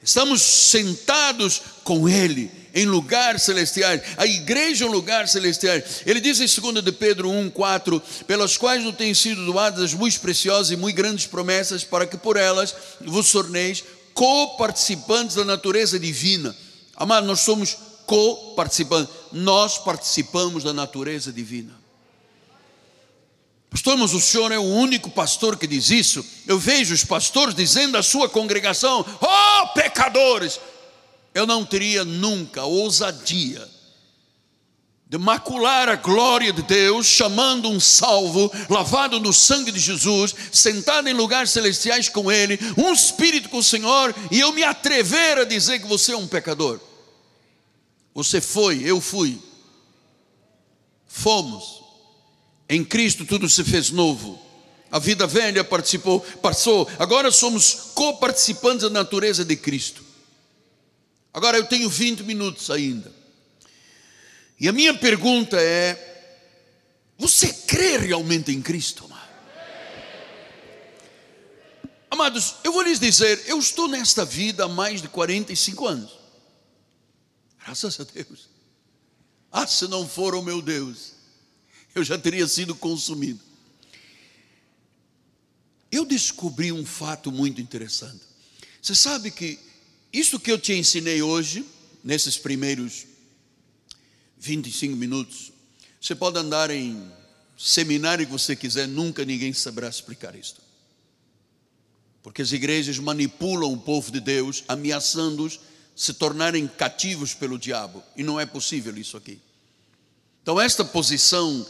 [0.06, 4.02] Estamos sentados com Ele em lugares celestiais.
[4.16, 5.82] A igreja é um lugar celestial.
[6.06, 9.94] Ele diz em 2 de Pedro 1, 4: pelas quais não têm sido doadas as
[9.94, 13.82] muito preciosas e muito grandes promessas, para que por elas vos torneis
[14.14, 16.56] co-participantes da natureza divina.
[16.94, 21.74] Amado, nós somos co-participantes, nós participamos da natureza divina.
[23.76, 26.24] Pastor, mas o senhor é o único pastor que diz isso.
[26.46, 29.55] Eu vejo os pastores dizendo à sua congregação: Oh,
[29.96, 30.60] pecadores!
[31.32, 33.66] Eu não teria nunca ousadia
[35.08, 41.08] de macular a glória de Deus, chamando um salvo, lavado no sangue de Jesus, sentado
[41.08, 45.44] em lugares celestiais com Ele, um espírito com o Senhor, e eu me atrever a
[45.44, 46.80] dizer que você é um pecador.
[48.14, 49.40] Você foi, eu fui.
[51.06, 51.84] Fomos.
[52.68, 54.45] Em Cristo tudo se fez novo.
[54.90, 56.88] A vida velha participou, passou.
[56.98, 60.04] Agora somos co-participantes da natureza de Cristo.
[61.32, 63.12] Agora eu tenho 20 minutos ainda.
[64.58, 66.38] E a minha pergunta é:
[67.18, 69.26] você crê realmente em Cristo, amado?
[72.10, 76.10] Amados, eu vou lhes dizer, eu estou nesta vida há mais de 45 anos.
[77.62, 78.48] Graças a Deus.
[79.52, 81.16] Ah, se não for o meu Deus
[81.96, 83.40] eu já teria sido consumido.
[85.90, 88.20] Eu descobri um fato muito interessante.
[88.80, 89.58] Você sabe que
[90.12, 91.64] isso que eu te ensinei hoje,
[92.02, 93.06] nesses primeiros
[94.38, 95.52] 25 minutos,
[96.00, 97.10] você pode andar em
[97.58, 100.60] seminário que você quiser, nunca ninguém saberá explicar isto.
[102.22, 105.60] Porque as igrejas manipulam o povo de Deus, ameaçando-os
[105.94, 109.40] se tornarem cativos pelo diabo, e não é possível isso aqui.
[110.42, 111.66] Então, esta posição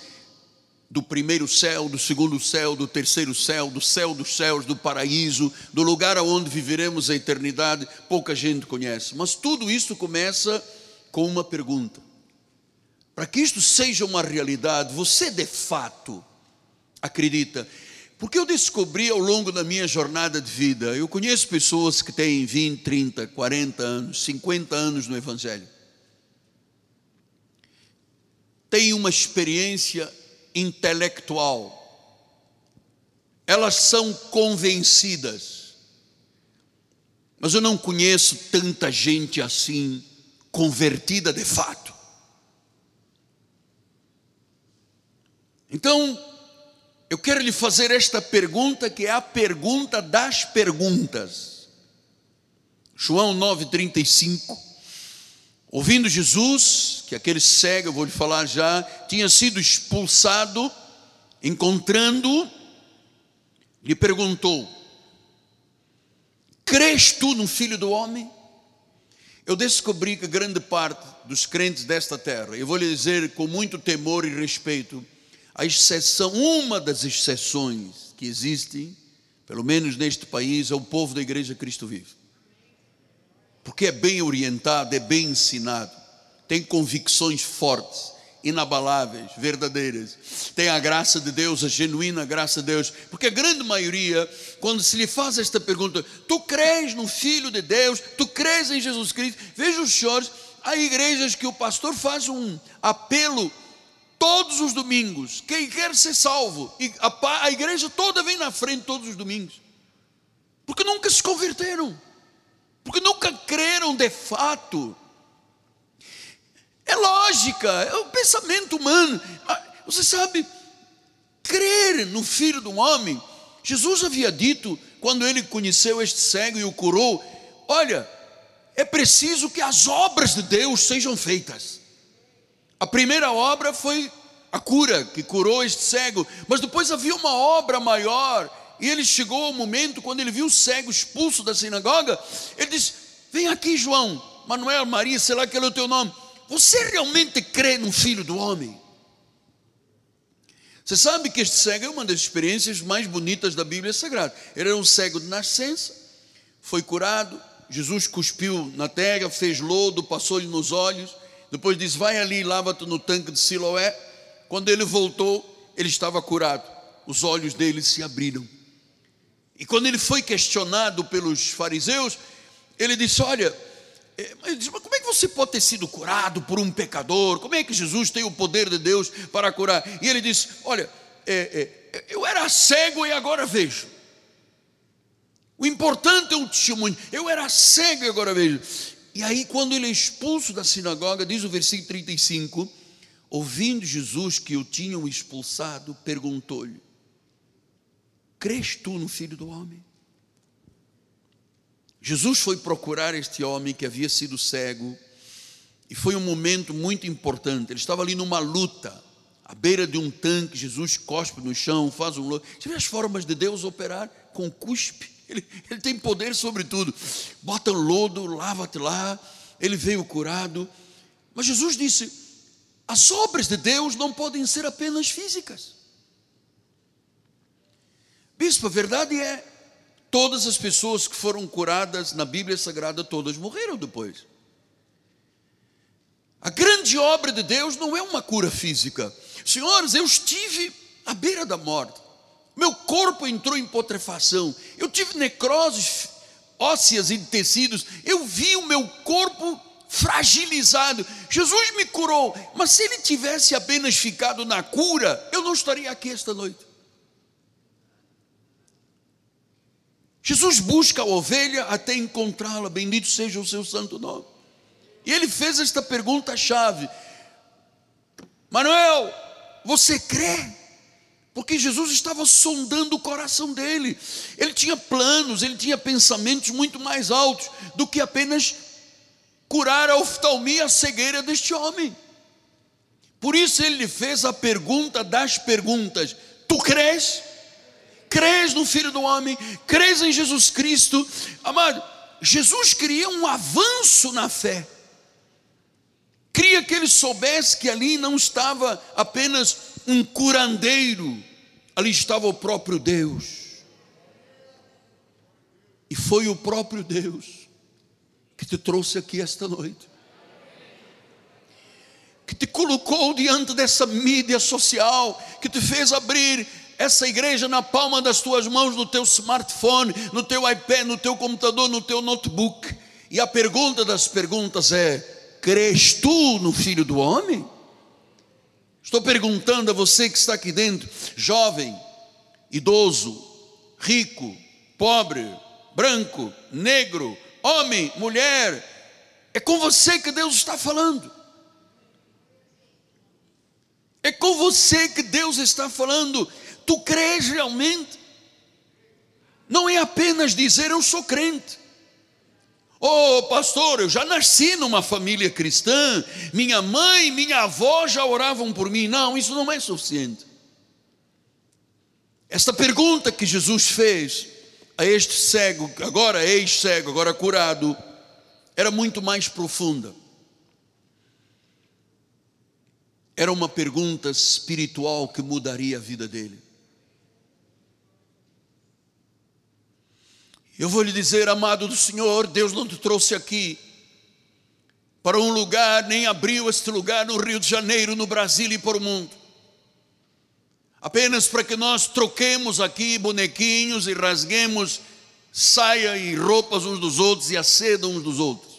[0.90, 5.52] do primeiro céu, do segundo céu, do terceiro céu, do céu dos céus, do paraíso,
[5.72, 9.16] do lugar aonde viveremos a eternidade, pouca gente conhece.
[9.16, 10.62] Mas tudo isso começa
[11.10, 12.00] com uma pergunta:
[13.14, 16.24] para que isto seja uma realidade, você de fato
[17.02, 17.66] acredita.
[18.18, 22.46] Porque eu descobri ao longo da minha jornada de vida, eu conheço pessoas que têm
[22.46, 25.68] 20, 30, 40 anos, 50 anos no Evangelho.
[28.70, 30.10] Têm uma experiência
[30.56, 31.84] intelectual.
[33.46, 35.76] Elas são convencidas.
[37.38, 40.02] Mas eu não conheço tanta gente assim,
[40.50, 41.94] convertida de fato.
[45.70, 46.18] Então,
[47.10, 51.68] eu quero lhe fazer esta pergunta, que é a pergunta das perguntas.
[52.96, 54.58] João 9,35.
[55.76, 60.72] Ouvindo Jesus, que aquele cego, eu vou lhe falar já, tinha sido expulsado,
[61.42, 62.50] encontrando,
[63.84, 64.66] lhe perguntou:
[66.64, 68.26] Crês tu no Filho do Homem?
[69.44, 73.78] Eu descobri que grande parte dos crentes desta terra, eu vou lhe dizer com muito
[73.78, 75.04] temor e respeito,
[75.54, 78.96] a exceção, uma das exceções que existem,
[79.46, 82.15] pelo menos neste país, é o povo da Igreja Cristo Vive.
[83.66, 85.90] Porque é bem orientado, é bem ensinado,
[86.46, 88.12] tem convicções fortes,
[88.44, 90.16] inabaláveis, verdadeiras.
[90.54, 92.92] Tem a graça de Deus, a genuína graça de Deus.
[93.10, 94.24] Porque a grande maioria,
[94.60, 98.80] quando se lhe faz esta pergunta, tu crês no Filho de Deus, tu crês em
[98.80, 99.42] Jesus Cristo?
[99.56, 100.30] Veja os senhores,
[100.62, 103.50] há igrejas que o pastor faz um apelo
[104.16, 105.42] todos os domingos.
[105.44, 109.60] Quem quer ser salvo, e a, a igreja toda vem na frente todos os domingos,
[110.64, 112.05] porque nunca se converteram,
[112.86, 114.96] porque nunca creram de fato.
[116.86, 119.20] É lógica, é o pensamento humano.
[119.46, 120.46] Ah, você sabe,
[121.42, 123.20] crer no Filho do Homem,
[123.64, 127.22] Jesus havia dito, quando ele conheceu este cego e o curou:
[127.66, 128.08] olha,
[128.76, 131.80] é preciso que as obras de Deus sejam feitas.
[132.78, 134.12] A primeira obra foi
[134.52, 138.48] a cura, que curou este cego, mas depois havia uma obra maior,
[138.80, 142.18] e ele chegou ao momento, quando ele viu o cego expulso da sinagoga,
[142.56, 142.92] ele disse:
[143.32, 146.12] Vem aqui, João, Manuel, Maria, sei lá que é o teu nome,
[146.48, 148.80] você realmente crê no Filho do Homem?
[150.84, 154.32] Você sabe que este cego é uma das experiências mais bonitas da Bíblia Sagrada.
[154.54, 155.92] Ele era um cego de nascença,
[156.60, 161.10] foi curado, Jesus cuspiu na terra, fez lodo, passou-lhe nos olhos,
[161.50, 163.90] depois diz: Vai ali, lava-te no tanque de Siloé.
[164.48, 166.62] Quando ele voltou, ele estava curado,
[167.04, 168.46] os olhos dele se abriram.
[169.58, 172.18] E quando ele foi questionado pelos fariseus,
[172.78, 173.54] ele disse: Olha,
[174.56, 177.40] disse, mas como é que você pode ter sido curado por um pecador?
[177.40, 179.82] Como é que Jesus tem o poder de Deus para curar?
[180.02, 180.88] E ele disse: Olha,
[181.26, 183.86] é, é, eu era cego e agora vejo.
[185.58, 186.96] O importante é o testemunho.
[187.10, 188.60] Eu era cego e agora vejo.
[189.14, 192.70] E aí, quando ele é expulso da sinagoga, diz o versículo 35,
[193.30, 196.80] ouvindo Jesus que o tinham expulsado, perguntou-lhe:
[198.38, 199.84] Crês tu no filho do homem?
[202.00, 204.96] Jesus foi procurar este homem que havia sido cego,
[205.88, 207.72] e foi um momento muito importante.
[207.72, 209.02] Ele estava ali numa luta,
[209.44, 210.56] à beira de um tanque.
[210.56, 212.44] Jesus cospe no chão, faz um lodo.
[212.60, 215.10] Você vê as formas de Deus operar com cuspe?
[215.28, 216.94] Ele, ele tem poder sobre tudo.
[217.42, 219.18] Bota lodo, lava-te lá.
[219.60, 220.68] Ele veio curado.
[221.34, 222.12] Mas Jesus disse:
[222.86, 225.75] as obras de Deus não podem ser apenas físicas.
[228.38, 229.44] Bispo, a verdade é,
[230.10, 234.26] todas as pessoas que foram curadas na Bíblia Sagrada, todas morreram depois.
[236.40, 239.12] A grande obra de Deus não é uma cura física.
[239.44, 240.72] Senhores, eu estive
[241.04, 242.00] à beira da morte.
[242.54, 244.54] Meu corpo entrou em putrefação.
[244.78, 246.08] Eu tive necroses
[246.58, 247.86] ósseas e tecidos.
[248.04, 251.06] Eu vi o meu corpo fragilizado.
[251.30, 256.10] Jesus me curou, mas se ele tivesse apenas ficado na cura, eu não estaria aqui
[256.10, 256.65] esta noite.
[260.28, 264.24] Jesus busca a ovelha até encontrá-la, bendito seja o seu santo nome.
[265.04, 266.88] E ele fez esta pergunta-chave:
[268.50, 269.14] Manuel,
[269.64, 270.52] você crê?
[271.32, 273.96] porque Jesus estava sondando o coração dele.
[274.36, 278.54] Ele tinha planos, ele tinha pensamentos muito mais altos do que apenas
[279.46, 281.94] curar a oftalmia, a cegueira deste homem.
[283.20, 286.16] Por isso ele lhe fez a pergunta das perguntas:
[286.48, 287.22] Tu crês?
[288.16, 289.36] Crês no Filho do Homem?
[289.66, 291.06] Crês em Jesus Cristo?
[291.44, 291.82] Amado,
[292.22, 294.66] Jesus queria um avanço na fé.
[296.32, 301.22] Queria que ele soubesse que ali não estava apenas um curandeiro,
[301.74, 303.56] ali estava o próprio Deus.
[305.90, 307.46] E foi o próprio Deus
[308.34, 309.90] que te trouxe aqui esta noite.
[312.26, 316.44] que te colocou diante dessa mídia social, que te fez abrir
[316.78, 321.16] essa igreja na palma das tuas mãos, no teu smartphone, no teu iPad, no teu
[321.16, 322.74] computador, no teu notebook.
[323.10, 324.98] E a pergunta das perguntas é:
[325.40, 327.48] crês tu no Filho do Homem?
[328.82, 331.76] Estou perguntando a você que está aqui dentro, jovem,
[332.52, 333.20] idoso,
[333.78, 334.36] rico,
[334.78, 335.26] pobre,
[335.74, 338.64] branco, negro, homem, mulher,
[339.34, 341.12] é com você que Deus está falando.
[344.02, 346.30] É com você que Deus está falando.
[346.66, 347.98] Tu crês realmente?
[349.48, 351.58] Não é apenas dizer eu sou crente.
[352.78, 358.68] Oh, pastor, eu já nasci numa família cristã, minha mãe, minha avó já oravam por
[358.68, 358.86] mim.
[358.86, 360.26] Não, isso não é suficiente.
[362.28, 364.28] Esta pergunta que Jesus fez
[364.76, 367.74] a este cego, agora ex-cego, agora curado,
[368.54, 369.94] era muito mais profunda.
[373.16, 376.45] Era uma pergunta espiritual que mudaria a vida dele.
[380.58, 383.58] Eu vou lhe dizer, amado do Senhor, Deus não te trouxe aqui
[385.02, 388.80] para um lugar, nem abriu este lugar no Rio de Janeiro, no Brasil e o
[388.80, 389.10] mundo.
[390.80, 394.80] Apenas para que nós troquemos aqui bonequinhos e rasguemos
[395.32, 398.56] saia e roupas uns dos outros e a seda uns dos outros.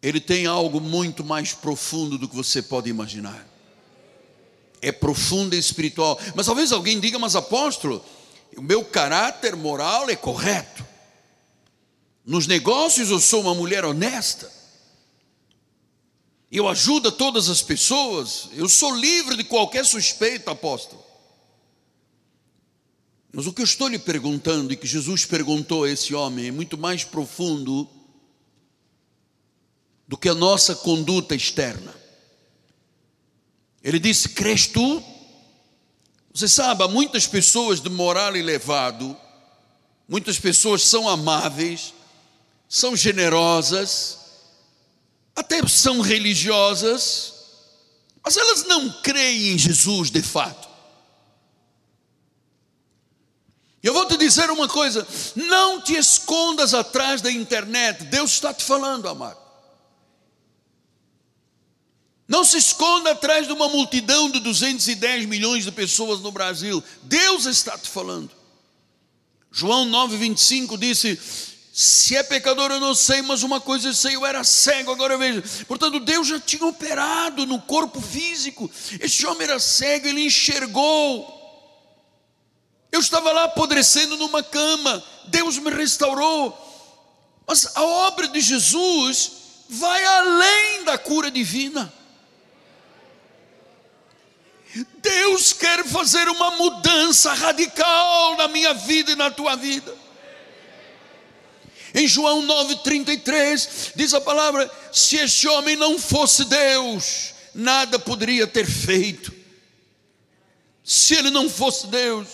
[0.00, 3.47] Ele tem algo muito mais profundo do que você pode imaginar.
[4.80, 6.18] É profundo e espiritual.
[6.34, 8.04] Mas talvez alguém diga, mas apóstolo,
[8.56, 10.86] o meu caráter moral é correto.
[12.24, 14.52] Nos negócios eu sou uma mulher honesta.
[16.50, 18.48] Eu ajudo todas as pessoas.
[18.54, 21.02] Eu sou livre de qualquer suspeita, apóstolo.
[23.32, 26.50] Mas o que eu estou lhe perguntando e que Jesus perguntou a esse homem é
[26.50, 27.88] muito mais profundo
[30.06, 31.94] do que a nossa conduta externa.
[33.82, 35.02] Ele disse: Crês tu?
[36.32, 39.16] Você sabe, há muitas pessoas de moral elevado,
[40.08, 41.92] muitas pessoas são amáveis,
[42.68, 44.18] são generosas,
[45.34, 47.34] até são religiosas,
[48.22, 50.68] mas elas não creem em Jesus de fato.
[53.82, 58.64] Eu vou te dizer uma coisa: não te escondas atrás da internet, Deus está te
[58.64, 59.47] falando, amado.
[62.28, 67.46] Não se esconda atrás de uma multidão de 210 milhões de pessoas no Brasil, Deus
[67.46, 68.30] está te falando.
[69.50, 71.18] João 9,25 disse:
[71.72, 75.14] Se é pecador, eu não sei, mas uma coisa eu sei, eu era cego, agora
[75.14, 75.42] eu vejo.
[75.66, 78.70] Portanto, Deus já tinha operado no corpo físico.
[79.00, 81.34] Este homem era cego, ele enxergou.
[82.92, 86.66] Eu estava lá apodrecendo numa cama, Deus me restaurou.
[87.46, 89.32] Mas a obra de Jesus
[89.66, 91.90] vai além da cura divina.
[95.00, 99.94] Deus quer fazer uma mudança radical na minha vida e na tua vida.
[101.94, 108.66] Em João 9,33 diz a palavra: se este homem não fosse Deus, nada poderia ter
[108.66, 109.32] feito.
[110.84, 112.28] Se ele não fosse Deus,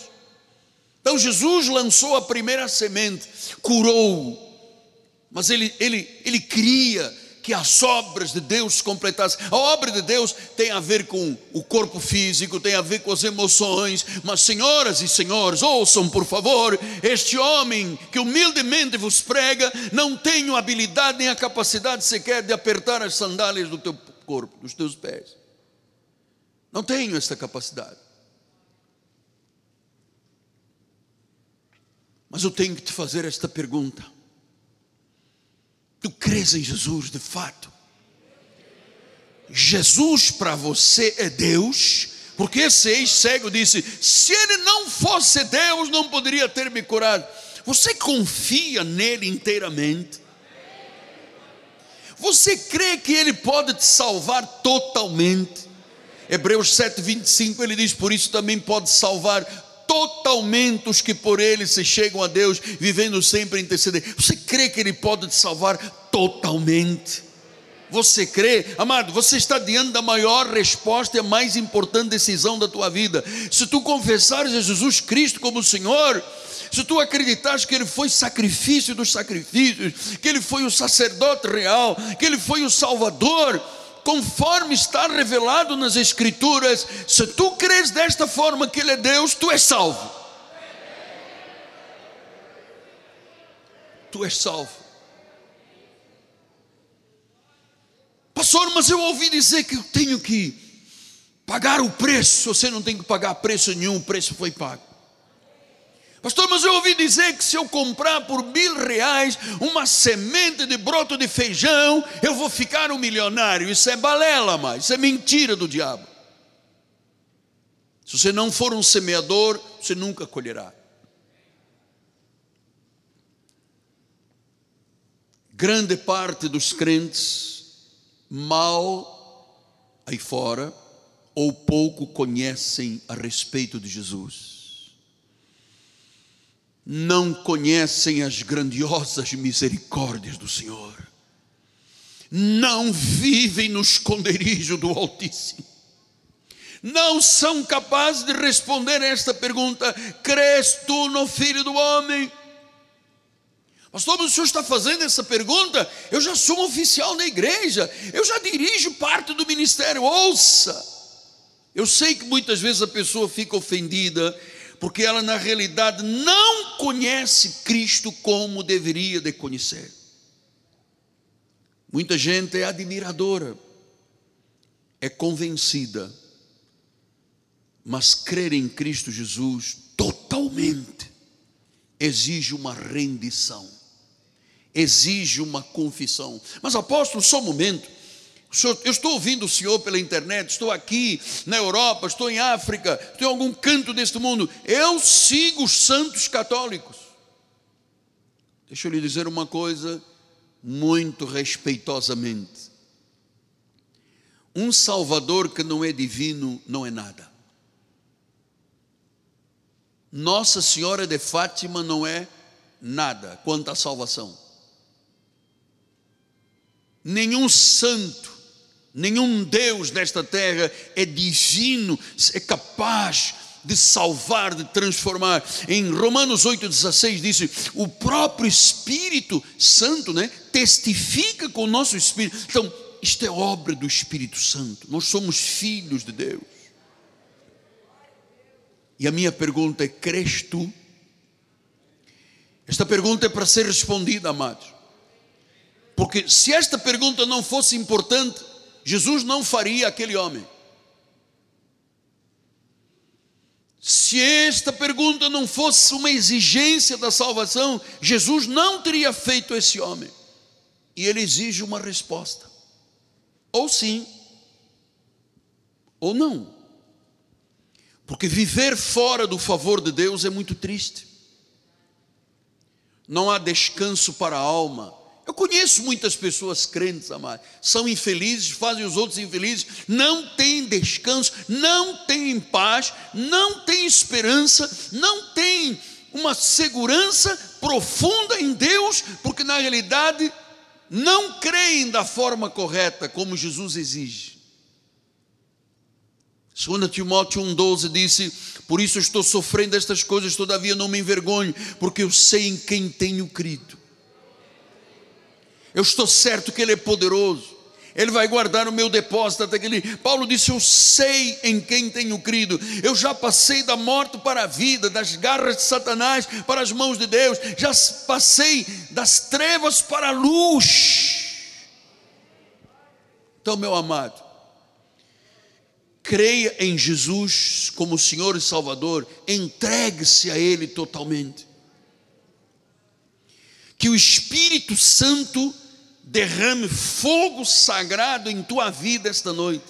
[1.01, 3.27] então Jesus lançou a primeira semente,
[3.61, 4.41] curou,
[5.31, 9.39] mas ele, ele, ele queria que as obras de Deus completassem.
[9.51, 13.11] A obra de Deus tem a ver com o corpo físico, tem a ver com
[13.11, 19.71] as emoções, mas senhoras e senhores, ouçam por favor, este homem que humildemente vos prega,
[19.91, 20.19] não
[20.55, 23.93] a habilidade nem a capacidade sequer de apertar as sandálias do teu
[24.25, 25.37] corpo, dos teus pés.
[26.71, 27.97] Não tenho esta capacidade.
[32.27, 34.03] Mas eu tenho que te fazer esta pergunta:
[36.05, 37.73] Tu crês em Jesus de fato?
[39.49, 42.09] Jesus para você é Deus?
[42.37, 47.25] Porque esse ex-cego disse: se ele não fosse Deus, não poderia ter me curado.
[47.65, 50.21] Você confia nele inteiramente?
[52.19, 55.67] Você crê que ele pode te salvar totalmente?
[56.29, 59.43] Hebreus 7:25 ele diz: por isso também pode salvar
[59.95, 64.03] totalmente os que por ele se chegam a Deus, vivendo sempre interceder.
[64.17, 65.77] Você crê que ele pode te salvar
[66.11, 67.23] totalmente?
[67.89, 72.67] Você crê, amado, você está diante da maior resposta e a mais importante decisão da
[72.67, 73.23] tua vida.
[73.49, 76.21] Se tu confessares a Jesus Cristo como Senhor,
[76.71, 81.95] se tu acreditares que Ele foi sacrifício dos sacrifícios, que Ele foi o sacerdote real,
[82.19, 83.61] que Ele foi o Salvador,
[84.05, 89.49] conforme está revelado nas Escrituras, se tu creres desta forma que Ele é Deus, tu
[89.49, 90.11] és salvo.
[94.11, 94.71] Tu és salvo.
[98.33, 100.53] Pastor, mas eu ouvi dizer que eu tenho que
[101.45, 102.53] pagar o preço.
[102.53, 104.83] Você não tem que pagar preço nenhum, o preço foi pago.
[106.25, 110.75] Pastor, mas eu ouvi dizer que se eu comprar por mil reais uma semente de
[110.75, 113.69] broto de feijão, eu vou ficar um milionário.
[113.69, 116.03] Isso é balela, mas isso é mentira do diabo.
[118.03, 120.73] Se você não for um semeador, você nunca colherá.
[125.53, 127.91] Grande parte dos crentes
[128.27, 129.61] mal
[130.07, 130.73] aí fora
[131.35, 134.54] ou pouco conhecem a respeito de Jesus
[136.85, 140.93] não conhecem as grandiosas misericórdias do Senhor,
[142.29, 145.65] não vivem no esconderijo do Altíssimo,
[146.83, 152.31] não são capazes de responder esta pergunta: crês tu no Filho do Homem?
[153.91, 155.89] Pastor, mas o senhor está fazendo essa pergunta?
[156.11, 160.03] Eu já sou um oficial na igreja, eu já dirijo parte do ministério.
[160.03, 160.85] Ouça,
[161.73, 164.37] eu sei que muitas vezes a pessoa fica ofendida
[164.79, 169.91] porque ela na realidade não conhece Cristo como deveria de conhecer.
[171.91, 173.57] Muita gente é admiradora,
[174.99, 176.13] é convencida,
[177.85, 181.11] mas crer em Cristo Jesus totalmente
[181.99, 183.69] exige uma rendição,
[184.73, 186.41] exige uma confissão.
[186.61, 187.94] Mas apóstolo, só um momento
[188.83, 193.27] eu estou ouvindo o Senhor pela internet, estou aqui na Europa, estou em África, estou
[193.27, 194.49] em algum canto deste mundo.
[194.63, 196.97] Eu sigo os santos católicos.
[198.67, 200.01] Deixa eu lhe dizer uma coisa
[200.63, 202.71] muito respeitosamente.
[204.55, 207.29] Um Salvador que não é divino não é nada.
[210.11, 212.25] Nossa Senhora de Fátima não é
[212.81, 214.37] nada quanto à salvação.
[217.03, 218.34] Nenhum santo
[218.97, 221.99] Nenhum Deus nesta terra é divino,
[222.33, 225.43] é capaz de salvar, de transformar.
[225.67, 232.37] Em Romanos 8,16 diz: o próprio Espírito Santo né, testifica com o nosso espírito.
[232.49, 232.71] Então,
[233.01, 234.89] isto é obra do Espírito Santo.
[234.89, 236.41] Nós somos filhos de Deus.
[238.97, 240.71] E a minha pergunta é: crês tu?
[242.65, 244.73] Esta pergunta é para ser respondida, amados.
[245.97, 248.54] Porque se esta pergunta não fosse importante,
[248.85, 250.47] Jesus não faria aquele homem.
[253.81, 260.09] Se esta pergunta não fosse uma exigência da salvação, Jesus não teria feito esse homem.
[260.95, 262.49] E ele exige uma resposta:
[263.51, 264.07] ou sim,
[265.99, 266.53] ou não.
[268.05, 271.07] Porque viver fora do favor de Deus é muito triste.
[273.07, 274.93] Não há descanso para a alma,
[275.25, 281.33] eu conheço muitas pessoas crentes, amados, são infelizes, fazem os outros infelizes, não têm descanso,
[281.49, 285.79] não têm paz, não têm esperança, não têm
[286.13, 290.31] uma segurança profunda em Deus, porque na realidade
[290.89, 294.35] não creem da forma correta como Jesus exige.
[296.53, 298.31] 2 Timóteo 1,12 disse:
[298.67, 302.87] Por isso estou sofrendo estas coisas, todavia não me envergonho, porque eu sei em quem
[302.87, 303.84] tenho crido
[305.75, 307.55] eu estou certo que Ele é poderoso.
[307.95, 309.81] Ele vai guardar o meu depósito até que ele.
[309.97, 312.59] Paulo disse: Eu sei em quem tenho crido.
[312.83, 316.97] Eu já passei da morte para a vida, das garras de Satanás para as mãos
[316.97, 317.37] de Deus.
[317.57, 317.71] Já
[318.05, 321.23] passei das trevas para a luz.
[323.41, 324.21] Então, meu amado,
[326.03, 329.07] creia em Jesus como Senhor e Salvador.
[329.25, 331.47] Entregue-se a Ele totalmente.
[333.77, 335.53] Que o Espírito Santo
[336.05, 339.65] derrame fogo sagrado em tua vida esta noite.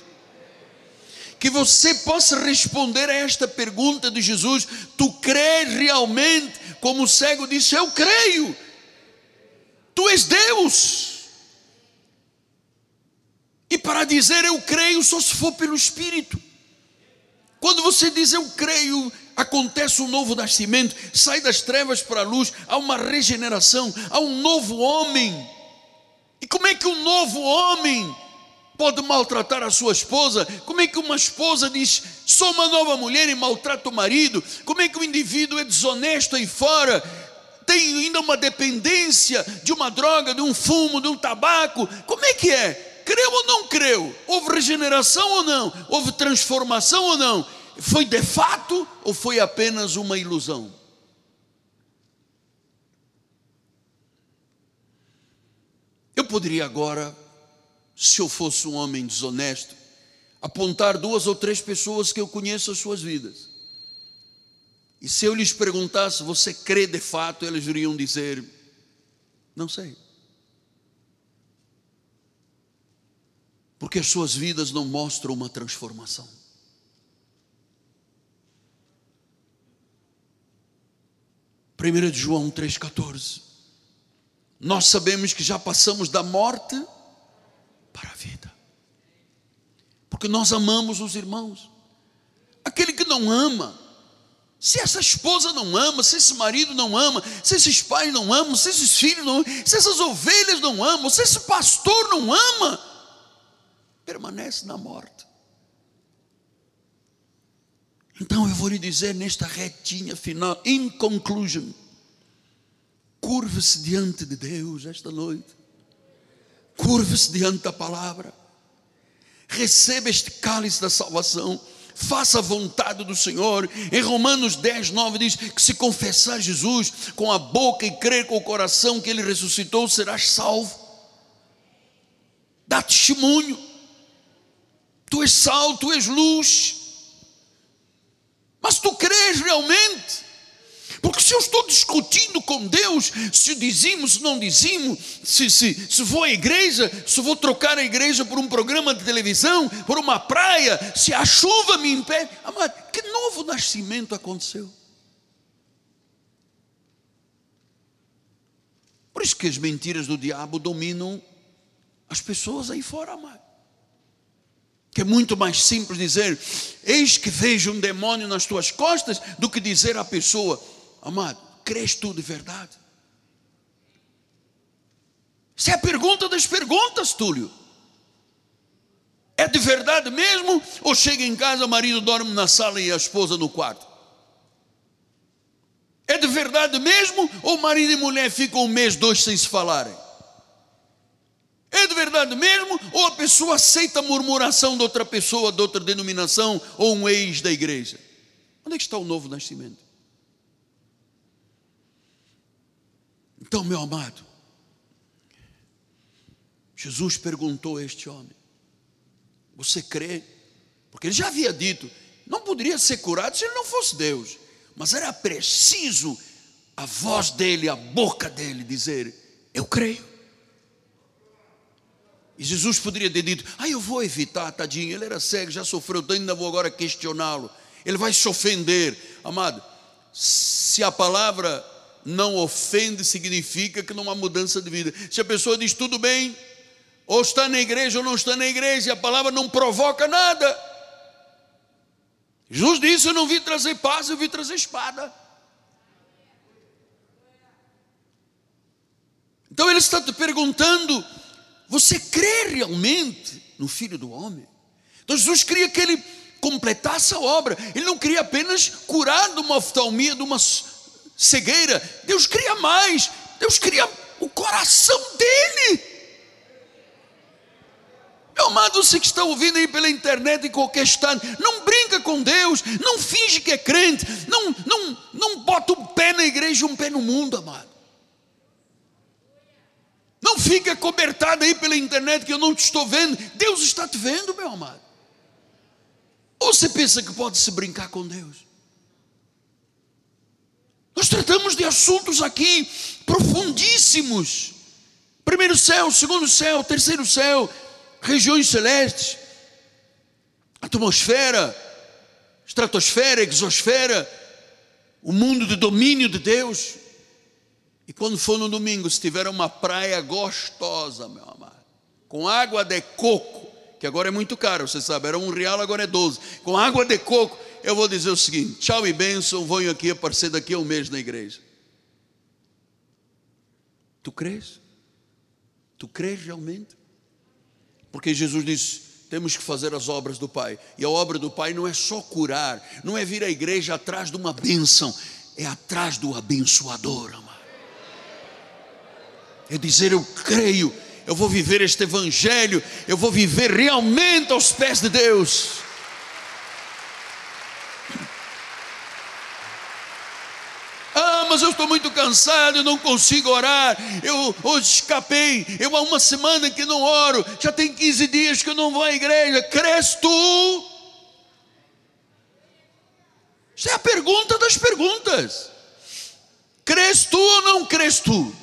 [1.40, 4.68] Que você possa responder a esta pergunta de Jesus:
[4.98, 6.54] Tu crês realmente?
[6.82, 8.56] Como o cego disse: Eu creio.
[9.94, 11.16] Tu és Deus.
[13.70, 16.42] E para dizer eu creio, só se for pelo Espírito.
[17.60, 22.54] Quando você diz eu creio, acontece um novo nascimento, sai das trevas para a luz,
[22.68, 25.55] há uma regeneração, há um novo homem.
[26.46, 28.16] E como é que um novo homem
[28.78, 30.46] pode maltratar a sua esposa?
[30.64, 34.44] Como é que uma esposa diz, sou uma nova mulher e maltrata o marido?
[34.64, 37.02] Como é que o indivíduo é desonesto aí fora?
[37.66, 41.90] Tem ainda uma dependência de uma droga, de um fumo, de um tabaco?
[42.06, 43.02] Como é que é?
[43.04, 44.16] Creu ou não creu?
[44.28, 45.74] Houve regeneração ou não?
[45.90, 47.48] Houve transformação ou não?
[47.80, 50.72] Foi de fato ou foi apenas uma ilusão?
[56.16, 57.16] Eu poderia agora
[57.96, 59.76] se eu fosse um homem desonesto,
[60.42, 63.50] apontar duas ou três pessoas que eu conheço as suas vidas.
[65.02, 68.44] E se eu lhes perguntasse, você crê de fato, eles iriam dizer,
[69.56, 69.96] não sei.
[73.78, 76.28] Porque as suas vidas não mostram uma transformação.
[81.78, 83.42] Primeira de João 3,14.
[84.66, 86.76] Nós sabemos que já passamos da morte
[87.94, 88.52] para a vida.
[90.10, 91.70] Porque nós amamos os irmãos.
[92.64, 93.80] Aquele que não ama,
[94.60, 98.56] se essa esposa não ama, se esse marido não ama, se esses pais não amam,
[98.56, 102.80] se esses filhos não amam, se essas ovelhas não amam, se esse pastor não ama,
[104.04, 105.28] permanece na morte.
[108.20, 111.72] Então eu vou lhe dizer nesta retinha final, in conclusion,
[113.26, 115.48] curve-se diante de Deus esta noite,
[116.78, 118.32] curve-se diante da palavra,
[119.48, 121.60] receba este cálice da salvação,
[121.96, 123.68] faça a vontade do Senhor.
[123.92, 128.38] Em Romanos 10, 9 diz que se confessar Jesus com a boca e crer com
[128.38, 130.80] o coração que Ele ressuscitou, serás salvo.
[132.68, 133.58] Dá testemunho.
[135.10, 136.76] Tu és sal, tu és luz.
[138.62, 140.25] Mas tu crês realmente?
[141.06, 146.02] Porque se eu estou discutindo com Deus, se dizimos, se não dizimos, se, se, se
[146.02, 150.20] vou à igreja, se vou trocar a igreja por um programa de televisão, por uma
[150.20, 154.68] praia, se a chuva me impede, amado, que novo nascimento aconteceu?
[159.14, 161.22] Por isso que as mentiras do diabo dominam
[162.10, 163.46] as pessoas aí fora, amado
[164.96, 166.40] que é muito mais simples dizer,
[166.86, 170.58] eis que vejo um demônio nas tuas costas, do que dizer à pessoa,
[171.06, 172.72] amado, crês tu de verdade?
[175.58, 177.50] Essa é a pergunta das perguntas, Túlio.
[179.38, 180.62] É de verdade mesmo?
[180.82, 183.86] Ou chega em casa, o marido dorme na sala e a esposa no quarto?
[186.08, 187.30] É de verdade mesmo?
[187.44, 189.96] Ou marido e mulher ficam um mês, dois sem se falarem?
[191.72, 192.80] É de verdade mesmo?
[192.94, 197.42] Ou a pessoa aceita a murmuração de outra pessoa, de outra denominação, ou um ex
[197.42, 198.00] da igreja?
[198.66, 199.85] Onde é que está o novo nascimento?
[203.46, 204.26] Então, meu amado,
[206.76, 208.36] Jesus perguntou a este homem:
[209.56, 210.24] Você crê?
[210.90, 211.90] Porque ele já havia dito,
[212.26, 214.40] não poderia ser curado se ele não fosse Deus,
[214.76, 216.18] mas era preciso
[216.76, 219.14] a voz dele, a boca dele dizer:
[219.54, 220.04] Eu creio.
[222.36, 226.02] E Jesus poderia ter dito: Ah, eu vou evitar, tadinho, ele era cego, já sofreu
[226.02, 227.48] tanto, ainda vou agora questioná-lo.
[227.86, 228.98] Ele vai se ofender.
[229.24, 229.62] Amado,
[230.12, 231.75] se a palavra
[232.06, 234.94] não ofende, significa que não há mudança de vida.
[235.10, 236.38] Se a pessoa diz tudo bem,
[237.08, 240.76] ou está na igreja ou não está na igreja, a palavra não provoca nada.
[242.50, 245.12] Jesus disse: Eu não vim trazer paz, eu vim trazer espada.
[249.52, 251.04] Então ele está te perguntando
[251.68, 254.48] você crê realmente no Filho do Homem?
[255.04, 256.02] Então Jesus queria que ele
[256.40, 257.58] completasse a obra.
[257.74, 260.38] Ele não queria apenas curar de uma oftalmia, de uma
[261.16, 261.82] cegueira.
[262.04, 263.12] Deus queria mais.
[263.40, 263.90] Deus queria
[264.20, 265.96] o coração dele.
[268.36, 272.22] Meu amado, você que está ouvindo aí pela internet em qualquer estado, não brinca com
[272.22, 276.70] Deus, não finge que é crente, não, não, não bota um pé na igreja e
[276.70, 277.70] um pé no mundo, amado.
[280.22, 283.16] Não fica cobertado aí pela internet que eu não te estou vendo.
[283.36, 284.82] Deus está te vendo, meu amado.
[286.40, 288.38] Ou você pensa que pode se brincar com Deus?
[290.96, 292.70] Nós tratamos de assuntos aqui
[293.06, 294.54] profundíssimos.
[295.26, 297.50] Primeiro céu, segundo céu, terceiro céu,
[298.02, 299.18] regiões celestes,
[300.62, 301.54] atmosfera,
[302.46, 304.10] estratosfera, exosfera,
[305.02, 306.76] o mundo de domínio de Deus.
[307.88, 311.56] E quando for no domingo, se tiver uma praia gostosa, meu amado,
[312.08, 315.84] com água de coco, que agora é muito caro, você sabe, era um real, agora
[315.84, 316.20] é doze.
[316.44, 320.30] Com água de coco, eu vou dizer o seguinte: tchau e bênção, venho aqui aparecer
[320.30, 321.40] daqui a um mês na igreja.
[324.02, 324.62] Tu crês?
[325.78, 326.76] Tu crês realmente?
[327.92, 330.60] Porque Jesus disse: temos que fazer as obras do Pai.
[330.78, 334.12] E a obra do Pai não é só curar, não é vir à igreja atrás
[334.12, 334.96] de uma bênção,
[335.36, 337.36] é atrás do abençoador, amado
[339.50, 340.74] é dizer: Eu creio,
[341.06, 345.65] eu vou viver este Evangelho, eu vou viver realmente aos pés de Deus.
[351.30, 353.78] Mas eu estou muito cansado, eu não consigo orar.
[354.04, 358.50] Eu hoje escapei, eu há uma semana que não oro, já tem 15 dias que
[358.50, 359.42] eu não vou à igreja.
[359.44, 360.72] Crês tu?
[363.58, 365.50] Essa é a pergunta das perguntas.
[366.66, 368.36] Crês tu ou não crês tu?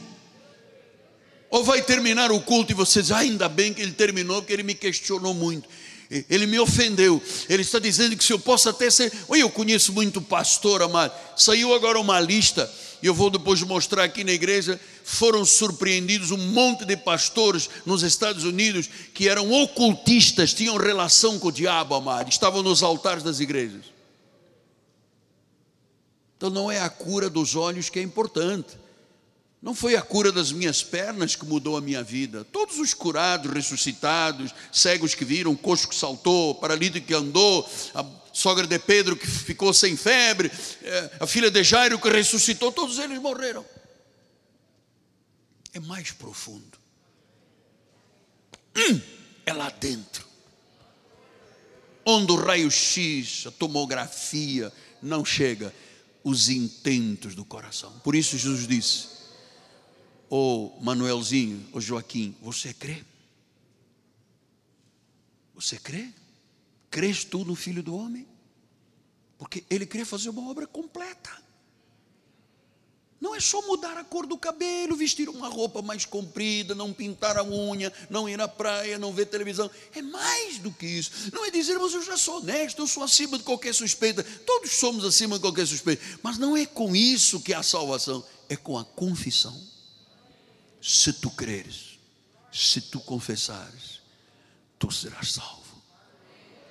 [1.50, 4.54] Ou vai terminar o culto e você diz, ah, ainda bem que ele terminou, porque
[4.54, 5.68] ele me questionou muito.
[6.28, 7.22] Ele me ofendeu.
[7.48, 9.10] Ele está dizendo que se eu posso até ser.
[9.28, 11.12] Oi, eu conheço muito pastor, amado.
[11.36, 12.70] Saiu agora uma lista,
[13.02, 14.78] e eu vou depois mostrar aqui na igreja.
[15.04, 21.48] Foram surpreendidos um monte de pastores nos Estados Unidos que eram ocultistas, tinham relação com
[21.48, 22.28] o diabo, amado.
[22.28, 23.86] Estavam nos altares das igrejas.
[26.36, 28.81] Então não é a cura dos olhos que é importante.
[29.62, 32.44] Não foi a cura das minhas pernas que mudou a minha vida.
[32.44, 38.66] Todos os curados, ressuscitados, cegos que viram, coxo que saltou, paralítico que andou, a sogra
[38.66, 40.50] de Pedro que ficou sem febre,
[40.82, 43.64] é, a filha de Jairo que ressuscitou, todos eles morreram.
[45.72, 46.76] É mais profundo.
[48.76, 49.00] Hum,
[49.46, 50.26] é lá dentro.
[52.04, 55.72] Onde o raio-x, a tomografia não chega,
[56.24, 57.92] os intentos do coração.
[58.02, 59.11] Por isso Jesus disse:
[60.34, 63.04] Oh, Manuelzinho, oh, Joaquim, você crê?
[65.54, 66.08] Você crê?
[66.90, 68.26] Crês tu no Filho do Homem?
[69.36, 71.30] Porque ele queria fazer uma obra completa.
[73.20, 77.36] Não é só mudar a cor do cabelo, vestir uma roupa mais comprida, não pintar
[77.36, 79.70] a unha, não ir à praia, não ver televisão.
[79.94, 81.30] É mais do que isso.
[81.30, 84.24] Não é dizer, mas eu já sou honesto, eu sou acima de qualquer suspeita.
[84.24, 86.02] Todos somos acima de qualquer suspeita.
[86.22, 89.70] Mas não é com isso que há salvação, é com a confissão
[90.82, 92.00] se tu creres,
[92.50, 94.02] se tu confessares,
[94.78, 95.62] tu serás salvo.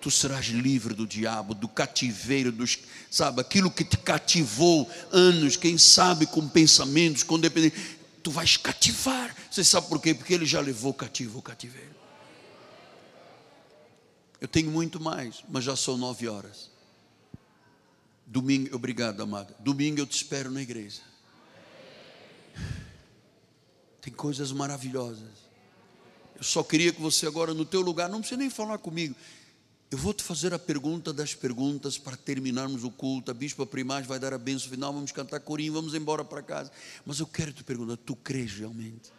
[0.02, 2.78] Tu serás livre do diabo, do cativeiro, dos,
[3.10, 7.80] sabe, aquilo que te cativou anos, quem sabe com pensamentos, com dependência,
[8.22, 9.34] tu vais cativar.
[9.50, 10.14] Você sabe por quê?
[10.14, 11.96] Porque ele já levou cativo o cativeiro.
[14.42, 16.70] Eu tenho muito mais, mas já são nove horas.
[18.26, 19.56] Domingo, obrigado, amada.
[19.60, 21.11] Domingo eu te espero na igreja.
[24.02, 25.52] Tem coisas maravilhosas.
[26.36, 29.16] Eu só queria que você agora no teu lugar, não precisa nem falar comigo.
[29.92, 33.30] Eu vou te fazer a pergunta das perguntas para terminarmos o culto.
[33.30, 36.72] A bispa primaz vai dar a benção final, vamos cantar corinho, vamos embora para casa.
[37.06, 39.12] Mas eu quero te perguntar, tu crês realmente?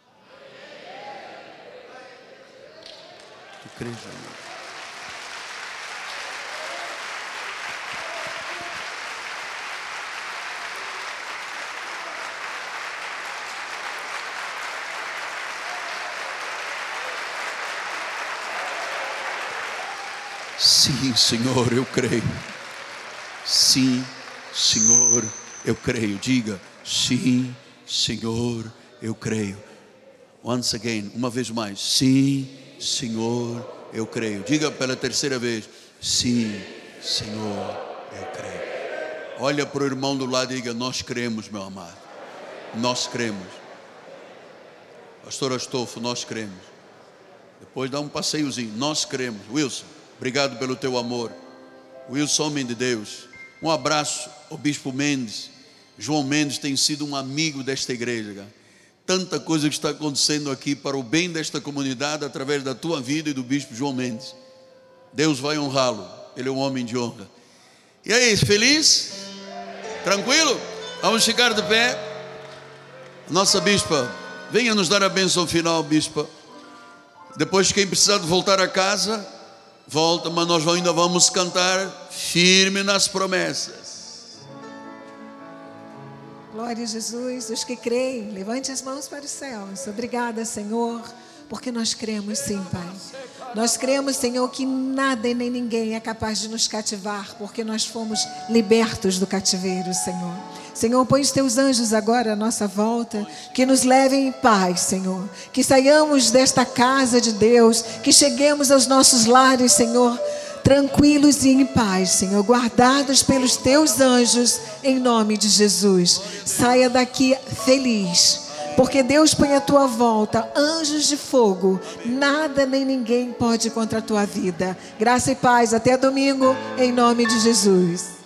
[3.61, 4.52] Tu crês realmente?
[21.15, 22.23] Sim, Senhor, eu creio.
[23.45, 24.05] Sim,
[24.53, 25.23] Senhor,
[25.63, 26.17] eu creio.
[26.17, 27.55] Diga, sim,
[27.85, 29.57] Senhor, eu creio.
[30.43, 31.79] Once again, uma vez mais.
[31.79, 32.49] Sim,
[32.79, 34.43] Senhor, eu creio.
[34.43, 35.69] Diga pela terceira vez.
[36.01, 36.59] Sim,
[37.01, 37.77] Senhor,
[38.11, 38.73] eu creio.
[39.39, 41.97] Olha para o irmão do lado e diga: Nós cremos, meu amado.
[42.75, 43.47] Nós cremos.
[45.23, 46.63] Pastor Astolfo, nós cremos.
[47.59, 48.73] Depois dá um passeiozinho.
[48.75, 49.41] Nós cremos.
[49.51, 50.02] Wilson.
[50.17, 51.31] Obrigado pelo teu amor.
[52.09, 53.27] Wilson, homem de Deus.
[53.61, 55.49] Um abraço ao Bispo Mendes.
[55.97, 58.33] João Mendes tem sido um amigo desta igreja.
[58.33, 58.53] Cara.
[59.05, 63.29] Tanta coisa que está acontecendo aqui para o bem desta comunidade através da tua vida
[63.29, 64.33] e do Bispo João Mendes.
[65.11, 66.07] Deus vai honrá-lo.
[66.35, 67.29] Ele é um homem de honra.
[68.05, 69.11] E aí, feliz?
[70.03, 70.59] Tranquilo?
[71.01, 71.97] Vamos ficar de pé.
[73.29, 74.11] Nossa bispa,
[74.51, 76.27] venha nos dar a bênção final, bispa.
[77.37, 79.25] Depois, quem precisar de voltar a casa,
[79.87, 83.93] volta, mas nós ainda vamos cantar firme nas promessas.
[86.53, 89.87] Glória a Jesus, os que creem, levante as mãos para os céus.
[89.87, 91.01] Obrigada, Senhor,
[91.49, 92.91] porque nós cremos sim, Pai.
[93.55, 97.85] Nós cremos, Senhor, que nada e nem ninguém é capaz de nos cativar, porque nós
[97.85, 98.19] fomos
[98.49, 100.35] libertos do cativeiro, Senhor.
[100.73, 105.29] Senhor, põe os teus anjos agora à nossa volta, que nos levem em paz, Senhor.
[105.51, 110.19] Que saiamos desta casa de Deus, que cheguemos aos nossos lares, Senhor,
[110.63, 116.19] tranquilos e em paz, Senhor, guardados pelos teus anjos, em nome de Jesus.
[116.45, 118.41] Saia daqui feliz.
[118.75, 124.01] Porque Deus põe à tua volta anjos de fogo, nada nem ninguém pode contra a
[124.01, 124.75] tua vida.
[124.97, 128.22] Graça e paz, até domingo, em nome de Jesus.